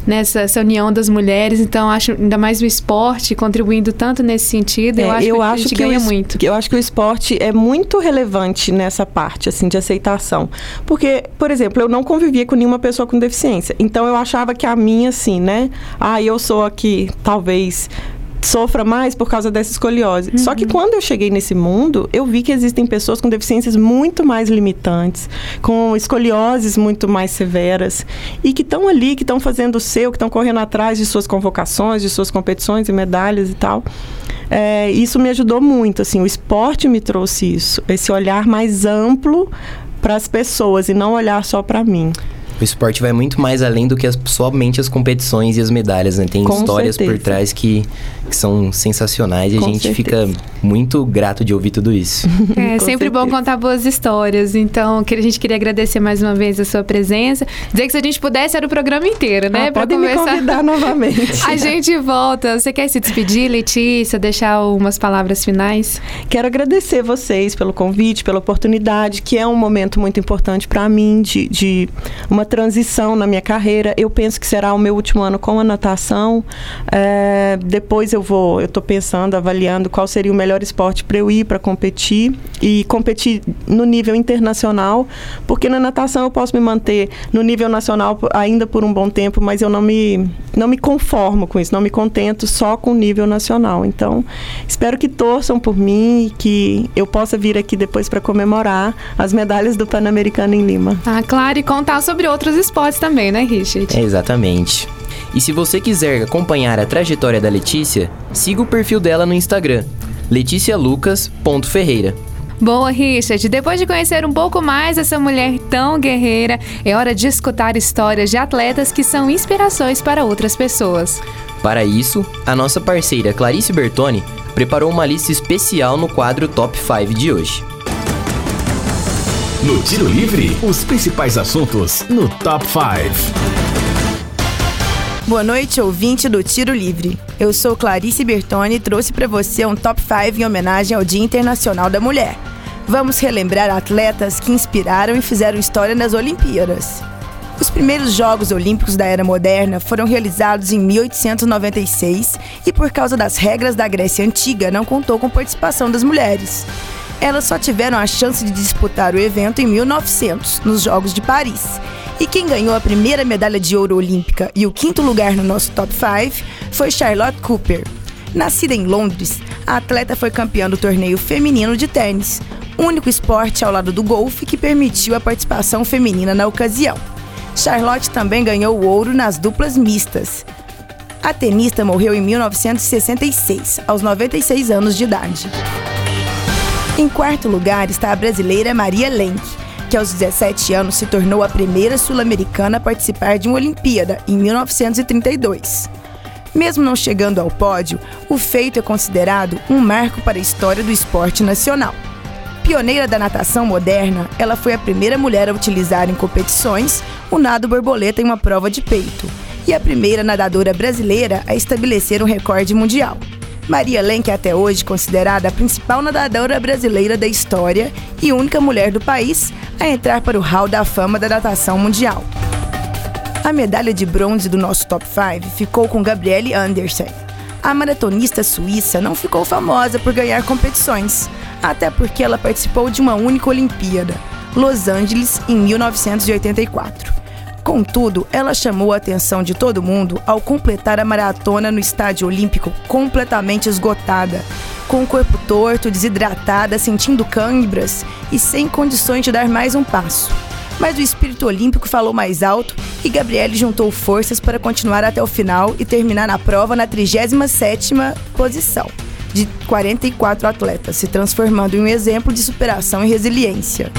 Nessa 0.06 0.42
essa 0.42 0.60
união 0.60 0.94
das 0.94 1.10
mulheres, 1.10 1.60
então 1.60 1.90
acho 1.90 2.12
ainda 2.12 2.38
mais 2.38 2.62
o 2.62 2.66
esporte 2.66 3.34
contribuindo 3.34 3.92
tanto 3.92 4.22
nesse 4.22 4.46
sentido, 4.46 5.00
eu 5.00 5.08
É, 5.08 5.18
acho 5.18 5.28
eu 5.28 5.36
que 5.38 5.42
a 5.42 5.58
gente 5.58 5.70
que 5.70 5.84
ganha 5.84 5.98
o, 5.98 6.02
muito. 6.02 6.38
Eu 6.44 6.54
acho 6.54 6.70
que 6.70 6.76
o 6.76 6.80
esporte 6.80 7.38
é 7.42 7.52
muito 7.52 7.98
relevante 7.98 8.72
nessa 8.72 9.06
parte, 9.06 9.50
assim, 9.50 9.68
de 9.68 9.78
aceitação. 9.78 10.48
Porque, 10.86 11.24
por 11.40 11.50
exemplo, 11.50 11.82
eu 11.82 11.90
não 11.90 12.04
convivia 12.04 12.46
com 12.46 12.56
nenhuma 12.56 12.78
pessoa 12.78 13.08
com 13.08 13.18
deficiência. 13.18 13.76
Então 13.80 14.06
eu 14.06 14.15
achava 14.16 14.54
que 14.54 14.66
a 14.66 14.76
minha, 14.76 15.10
assim, 15.10 15.40
né? 15.40 15.70
Ah, 16.00 16.22
eu 16.22 16.40
sou 16.40 16.64
aqui, 16.64 17.10
talvez 17.24 17.90
sofra 18.46 18.86
mais 18.86 19.16
por 19.16 19.28
causa 19.28 19.50
dessa 19.50 19.72
escoliose. 19.72 20.38
Só 20.38 20.54
que 20.54 20.66
quando 20.66 20.94
eu 20.94 21.02
cheguei 21.02 21.30
nesse 21.30 21.56
mundo, 21.56 22.08
eu 22.14 22.26
vi 22.26 22.44
que 22.44 22.52
existem 22.52 22.86
pessoas 22.86 23.20
com 23.20 23.28
deficiências 23.28 23.76
muito 23.76 24.26
mais 24.26 24.50
limitantes, 24.50 25.28
com 25.62 25.96
escolioses 25.96 26.78
muito 26.78 27.08
mais 27.08 27.32
severas 27.32 28.06
e 28.44 28.54
que 28.54 28.62
estão 28.62 28.88
ali, 28.88 29.16
que 29.16 29.24
estão 29.24 29.40
fazendo 29.40 29.78
o 29.78 29.80
seu, 29.80 30.12
que 30.12 30.18
estão 30.18 30.30
correndo 30.30 30.60
atrás 30.60 30.98
de 30.98 31.06
suas 31.06 31.26
convocações, 31.26 32.02
de 32.02 32.10
suas 32.10 32.30
competições 32.30 32.88
e 32.88 32.94
medalhas 32.94 33.50
e 33.50 33.56
tal. 33.56 33.84
É, 34.50 34.92
isso 34.92 35.18
me 35.18 35.30
ajudou 35.30 35.60
muito, 35.60 36.04
assim, 36.04 36.22
o 36.22 36.26
esporte 36.26 36.88
me 36.88 37.02
trouxe 37.02 37.52
isso, 37.52 37.84
esse 37.90 38.12
olhar 38.12 38.46
mais 38.46 38.86
amplo 38.86 39.50
para 40.02 40.16
as 40.16 40.28
pessoas 40.28 40.88
e 40.88 40.94
não 40.94 41.14
olhar 41.14 41.44
só 41.44 41.64
para 41.64 41.84
mim. 41.84 42.14
O 42.60 42.64
esporte 42.64 43.02
vai 43.02 43.12
muito 43.12 43.40
mais 43.42 43.62
além 43.62 43.88
do 43.88 43.96
que 43.98 44.08
as- 44.08 44.18
somente 44.26 44.80
as 44.80 44.88
competições 44.88 45.58
e 45.58 45.62
as 45.62 45.70
medalhas, 45.70 46.18
né? 46.18 46.26
Tem 46.26 46.44
Com 46.44 46.58
histórias 46.58 46.96
por 46.98 47.04
certeza. 47.06 47.24
trás 47.24 47.52
que, 47.54 47.84
que 48.30 48.36
são 48.36 48.72
sensacionais 48.72 49.54
e 49.54 49.58
Com 49.58 49.66
a 49.66 49.68
gente 49.68 49.82
certeza. 49.94 50.28
fica 50.28 50.42
muito 50.64 51.06
grato 51.06 51.44
de 51.44 51.54
ouvir 51.54 51.72
tudo 51.72 51.92
isso. 51.92 52.28
É 52.56 52.80
sempre 52.80 53.10
bom 53.10 53.20
certeza. 53.22 53.38
contar 53.38 53.58
boas 53.58 53.86
histórias. 53.86 54.56
Então, 54.56 55.04
que- 55.04 55.16
a 55.16 55.22
gente 55.22 55.40
queria 55.40 55.58
agradecer 55.58 56.00
mais 56.00 56.22
uma 56.24 56.34
vez 56.34 56.60
a 56.60 56.66
sua 56.66 56.84
presença. 56.84 57.46
Dizer 57.74 57.86
que 57.88 57.92
se 57.92 57.98
a 57.98 58.02
gente 58.02 58.20
pudesse, 58.20 58.56
era 58.56 58.66
o 58.66 58.70
programa 58.70 59.06
inteiro, 59.08 59.50
né? 59.50 59.68
Ah, 59.68 59.72
Pra 59.72 59.82
podem 59.82 59.98
me 60.00 60.08
convidar 60.16 60.64
novamente. 60.64 61.32
A 61.48 61.58
gente 61.58 61.98
volta. 61.98 62.58
Você 62.58 62.72
quer 62.72 62.88
se 62.88 63.00
despedir, 63.02 63.50
Letícia? 63.52 64.18
Deixar 64.18 64.62
umas 64.66 64.98
palavras 64.98 65.44
finais? 65.44 66.02
Quero 66.30 66.48
agradecer 66.48 67.04
vocês 67.04 67.54
pelo 67.54 67.74
convite, 67.74 68.24
pela 68.24 68.40
oportunidade, 68.40 69.22
que 69.22 69.38
é 69.38 69.46
um 69.46 69.56
momento 69.56 70.00
muito 70.00 70.20
importante 70.20 70.68
para 70.68 70.88
mim 70.88 71.22
de, 71.22 71.48
de 71.50 71.90
uma 72.30 72.45
transição 72.46 73.16
na 73.16 73.28
minha 73.28 73.42
carreira. 73.42 73.94
Eu 73.98 74.10
penso 74.10 74.40
que 74.40 74.48
será 74.48 74.74
o 74.74 74.78
meu 74.78 74.96
último 74.96 75.22
ano 75.22 75.38
com 75.38 75.60
a 75.60 75.64
natação. 75.64 76.44
É, 76.92 77.58
depois 77.64 78.14
eu 78.14 78.22
vou, 78.22 78.62
eu 78.62 78.66
estou 78.66 78.82
pensando, 78.82 79.36
avaliando 79.36 79.90
qual 79.90 80.08
seria 80.08 80.32
o 80.32 80.36
melhor 80.36 80.62
esporte 80.64 81.04
para 81.04 81.18
eu 81.18 81.30
ir 81.30 81.46
para 81.46 81.60
competir 81.60 82.34
e 82.62 82.84
competir 82.86 83.42
no 83.68 83.86
nível 83.86 84.16
internacional, 84.16 85.08
porque 85.46 85.68
na 85.70 85.80
natação 85.80 86.24
eu 86.24 86.32
posso 86.32 86.56
me 86.56 86.62
manter 86.62 87.10
no 87.34 87.42
nível 87.42 87.68
nacional 87.68 88.20
ainda 88.34 88.66
por 88.66 88.84
um 88.84 88.94
bom 88.94 89.10
tempo, 89.10 89.42
mas 89.42 89.62
eu 89.62 89.70
não 89.70 89.82
me 89.82 90.30
não 90.56 90.68
me 90.68 90.78
conformo 90.78 91.48
com 91.48 91.60
isso, 91.60 91.74
não 91.74 91.82
me 91.82 91.90
contento 91.90 92.48
só 92.48 92.78
com 92.78 92.92
o 92.92 92.96
nível 92.96 93.28
nacional. 93.28 93.86
Então, 93.86 94.24
espero 94.68 94.98
que 94.98 95.10
torçam 95.10 95.60
por 95.60 95.76
mim 95.76 96.28
e 96.28 96.30
que 96.30 96.90
eu 96.96 97.06
possa 97.06 97.38
vir 97.38 97.58
aqui 97.58 97.76
depois 97.76 98.08
para 98.08 98.22
comemorar 98.22 98.96
as 99.18 99.34
medalhas 99.34 99.76
do 99.76 99.86
Pan-Americano 99.86 100.54
em 100.54 100.66
Lima. 100.66 100.98
Ah, 101.06 101.22
claro, 101.22 101.60
e 101.60 101.64
contar 101.64 102.02
sobre 102.02 102.28
outros 102.36 102.56
esportes 102.56 103.00
também, 103.00 103.32
né, 103.32 103.44
Richard? 103.44 103.98
É, 103.98 104.02
exatamente. 104.02 104.88
E 105.34 105.42
se 105.42 105.52
você 105.52 105.82
quiser 105.82 106.24
acompanhar 106.24 106.80
a 106.80 106.86
trajetória 106.86 107.42
da 107.42 107.50
Letícia, 107.50 108.12
siga 108.32 108.62
o 108.62 108.66
perfil 108.66 109.00
dela 109.00 109.26
no 109.26 109.34
Instagram, 109.34 109.84
leticialucas.ferreira. 110.30 112.14
Boa, 112.60 112.90
Richard. 112.90 113.50
Depois 113.50 113.80
de 113.80 113.86
conhecer 113.86 114.26
um 114.26 114.32
pouco 114.32 114.62
mais 114.62 114.98
essa 114.98 115.20
mulher 115.20 115.60
tão 115.70 116.00
guerreira, 116.00 116.60
é 116.86 116.96
hora 116.96 117.14
de 117.14 117.28
escutar 117.28 117.76
histórias 117.76 118.30
de 118.30 118.38
atletas 118.38 118.92
que 118.92 119.04
são 119.04 119.30
inspirações 119.30 120.02
para 120.02 120.24
outras 120.24 120.56
pessoas. 120.56 121.22
Para 121.62 121.84
isso, 121.84 122.26
a 122.46 122.56
nossa 122.56 122.80
parceira 122.80 123.34
Clarice 123.34 123.74
Bertoni 123.74 124.24
preparou 124.54 124.90
uma 124.90 125.06
lista 125.06 125.32
especial 125.32 125.98
no 125.98 126.08
quadro 126.08 126.48
Top 126.48 126.78
5 126.78 127.14
de 127.14 127.34
hoje. 127.34 127.75
No 129.66 129.82
Tiro 129.82 130.06
Livre, 130.06 130.56
os 130.62 130.84
principais 130.84 131.40
assuntos 131.40 132.06
no 132.08 132.30
Top 132.30 132.64
5. 132.68 132.80
Boa 135.26 135.44
noite, 135.44 135.82
ouvinte 135.82 136.30
do 136.30 136.44
Tiro 136.44 136.72
Livre. 136.72 137.18
Eu 137.40 137.52
sou 137.52 137.76
Clarice 137.76 138.24
Bertoni 138.24 138.76
e 138.76 138.80
trouxe 138.80 139.12
para 139.12 139.28
você 139.28 139.66
um 139.66 139.76
top 139.76 140.00
5 140.00 140.40
em 140.40 140.46
homenagem 140.46 140.96
ao 140.96 141.04
Dia 141.04 141.24
Internacional 141.24 141.90
da 141.90 142.00
Mulher. 142.00 142.38
Vamos 142.88 143.18
relembrar 143.18 143.72
atletas 143.72 144.40
que 144.40 144.52
inspiraram 144.52 145.16
e 145.16 145.22
fizeram 145.24 145.58
história 145.58 145.96
nas 145.96 146.14
Olimpíadas. 146.14 147.02
Os 147.60 147.72
primeiros 147.72 148.14
Jogos 148.14 148.52
Olímpicos 148.52 148.96
da 148.96 149.06
Era 149.06 149.24
Moderna 149.24 149.80
foram 149.80 150.06
realizados 150.06 150.72
em 150.72 150.80
1896 150.80 152.38
e, 152.68 152.72
por 152.72 152.92
causa 152.92 153.18
das 153.18 153.36
regras 153.38 153.74
da 153.74 153.88
Grécia 153.88 154.24
Antiga, 154.24 154.70
não 154.70 154.86
contou 154.86 155.18
com 155.18 155.28
participação 155.28 155.90
das 155.90 156.04
mulheres. 156.04 156.68
Elas 157.22 157.46
só 157.46 157.58
tiveram 157.58 157.98
a 157.98 158.06
chance 158.06 158.44
de 158.44 158.52
disputar 158.52 159.16
o 159.16 159.20
evento 159.20 159.60
em 159.60 159.68
1900, 159.68 160.62
nos 160.66 160.82
Jogos 160.82 161.14
de 161.14 161.22
Paris, 161.22 161.80
e 162.20 162.28
quem 162.28 162.48
ganhou 162.48 162.76
a 162.76 162.80
primeira 162.80 163.26
medalha 163.26 163.60
de 163.60 163.76
ouro 163.76 163.96
olímpica 163.96 164.52
e 164.56 164.66
o 164.66 164.72
quinto 164.72 165.02
lugar 165.02 165.34
no 165.34 165.44
nosso 165.44 165.72
top 165.72 165.94
5 165.94 166.46
foi 166.72 166.92
Charlotte 166.92 167.40
Cooper. 167.42 167.84
Nascida 168.34 168.74
em 168.74 168.86
Londres, 168.86 169.40
a 169.66 169.78
atleta 169.78 170.16
foi 170.16 170.30
campeã 170.30 170.70
do 170.70 170.78
torneio 170.78 171.18
feminino 171.18 171.76
de 171.76 171.88
tênis, 171.88 172.42
único 172.78 173.10
esporte 173.10 173.64
ao 173.64 173.72
lado 173.72 173.92
do 173.92 174.04
golfe 174.04 174.46
que 174.46 174.58
permitiu 174.58 175.16
a 175.16 175.20
participação 175.20 175.84
feminina 175.86 176.34
na 176.34 176.46
ocasião. 176.46 176.98
Charlotte 177.56 178.10
também 178.10 178.44
ganhou 178.44 178.78
o 178.78 178.86
ouro 178.86 179.14
nas 179.14 179.38
duplas 179.38 179.78
mistas. 179.78 180.46
A 181.24 181.34
tenista 181.34 181.84
morreu 181.84 182.14
em 182.14 182.22
1966, 182.22 183.80
aos 183.88 184.02
96 184.02 184.70
anos 184.70 184.96
de 184.96 185.06
idade. 185.06 185.50
Em 186.98 187.10
quarto 187.10 187.50
lugar 187.50 187.90
está 187.90 188.14
a 188.14 188.16
brasileira 188.16 188.74
Maria 188.74 189.10
Lenk, 189.10 189.42
que 189.90 189.98
aos 189.98 190.14
17 190.14 190.74
anos 190.74 190.96
se 190.96 191.06
tornou 191.06 191.44
a 191.44 191.50
primeira 191.50 191.98
sul-americana 191.98 192.78
a 192.78 192.80
participar 192.80 193.38
de 193.38 193.50
uma 193.50 193.58
Olimpíada, 193.58 194.18
em 194.26 194.38
1932. 194.38 195.90
Mesmo 196.56 196.82
não 196.82 196.96
chegando 196.96 197.40
ao 197.40 197.52
pódio, 197.52 198.00
o 198.30 198.38
feito 198.38 198.80
é 198.80 198.82
considerado 198.82 199.60
um 199.70 199.78
marco 199.78 200.22
para 200.22 200.38
a 200.38 200.42
história 200.42 200.82
do 200.82 200.90
esporte 200.90 201.44
nacional. 201.44 201.94
Pioneira 202.64 203.10
da 203.10 203.20
natação 203.20 203.66
moderna, 203.66 204.30
ela 204.40 204.56
foi 204.56 204.74
a 204.74 204.78
primeira 204.78 205.18
mulher 205.18 205.50
a 205.50 205.54
utilizar 205.54 206.10
em 206.10 206.16
competições 206.16 207.04
o 207.30 207.38
nado 207.38 207.68
borboleta 207.68 208.22
em 208.22 208.26
uma 208.26 208.38
prova 208.38 208.72
de 208.72 208.82
peito 208.82 209.30
e 209.68 209.74
a 209.74 209.82
primeira 209.82 210.24
nadadora 210.24 210.74
brasileira 210.74 211.44
a 211.46 211.54
estabelecer 211.54 212.24
um 212.24 212.26
recorde 212.26 212.74
mundial. 212.74 213.18
Maria 213.68 214.02
Lenk 214.02 214.30
é 214.30 214.34
até 214.34 214.54
hoje 214.54 214.86
considerada 214.86 215.48
a 215.48 215.52
principal 215.52 216.02
nadadora 216.02 216.60
brasileira 216.60 217.18
da 217.18 217.26
história 217.26 217.92
e 218.22 218.32
única 218.32 218.62
mulher 218.62 218.92
do 218.92 219.02
país 219.02 219.52
a 219.80 219.88
entrar 219.88 220.22
para 220.22 220.38
o 220.38 220.42
Hall 220.42 220.68
da 220.68 220.86
Fama 220.86 221.18
da 221.18 221.28
Natação 221.28 221.78
Mundial. 221.78 222.24
A 223.44 223.52
medalha 223.52 223.94
de 223.94 224.06
bronze 224.06 224.48
do 224.48 224.58
nosso 224.58 224.88
top 224.88 225.04
5 225.06 225.50
ficou 225.56 225.88
com 225.88 226.04
Gabriele 226.04 226.54
Andersen. 226.54 227.08
A 227.62 227.74
maratonista 227.74 228.44
suíça 228.44 229.02
não 229.02 229.16
ficou 229.16 229.44
famosa 229.44 229.98
por 229.98 230.14
ganhar 230.14 230.44
competições, 230.44 231.28
até 231.62 231.90
porque 231.90 232.24
ela 232.24 232.38
participou 232.38 232.92
de 232.92 233.02
uma 233.02 233.16
única 233.16 233.50
Olimpíada, 233.50 234.14
Los 234.56 234.88
Angeles, 234.88 235.42
em 235.50 235.58
1984. 235.58 237.15
Contudo, 237.66 238.28
ela 238.32 238.54
chamou 238.54 238.94
a 238.94 238.98
atenção 238.98 239.42
de 239.42 239.56
todo 239.56 239.82
mundo 239.82 240.22
ao 240.28 240.40
completar 240.40 241.00
a 241.00 241.04
maratona 241.04 241.72
no 241.72 241.80
estádio 241.80 242.28
olímpico 242.28 242.72
completamente 242.88 243.68
esgotada, 243.68 244.46
com 244.88 245.02
o 245.02 245.08
corpo 245.08 245.36
torto, 245.48 245.90
desidratada, 245.90 246.78
sentindo 246.78 247.26
câimbras 247.26 248.06
e 248.32 248.38
sem 248.38 248.70
condições 248.70 249.26
de 249.26 249.32
dar 249.32 249.50
mais 249.50 249.74
um 249.74 249.84
passo. 249.84 250.30
Mas 250.80 250.96
o 250.96 251.02
espírito 251.02 251.48
olímpico 251.48 251.90
falou 251.90 252.14
mais 252.14 252.44
alto 252.44 252.76
e 253.04 253.10
Gabriele 253.10 253.56
juntou 253.56 253.90
forças 253.90 254.40
para 254.40 254.60
continuar 254.60 255.04
até 255.04 255.24
o 255.24 255.28
final 255.28 255.76
e 255.80 255.84
terminar 255.84 256.28
na 256.28 256.38
prova 256.38 256.76
na 256.76 256.88
37ª 256.88 258.16
posição, 258.38 258.88
de 259.34 259.48
44 259.66 260.48
atletas, 260.48 260.98
se 260.98 261.08
transformando 261.08 261.76
em 261.76 261.82
um 261.82 261.88
exemplo 261.88 262.32
de 262.32 262.44
superação 262.44 263.04
e 263.04 263.08
resiliência. 263.08 263.92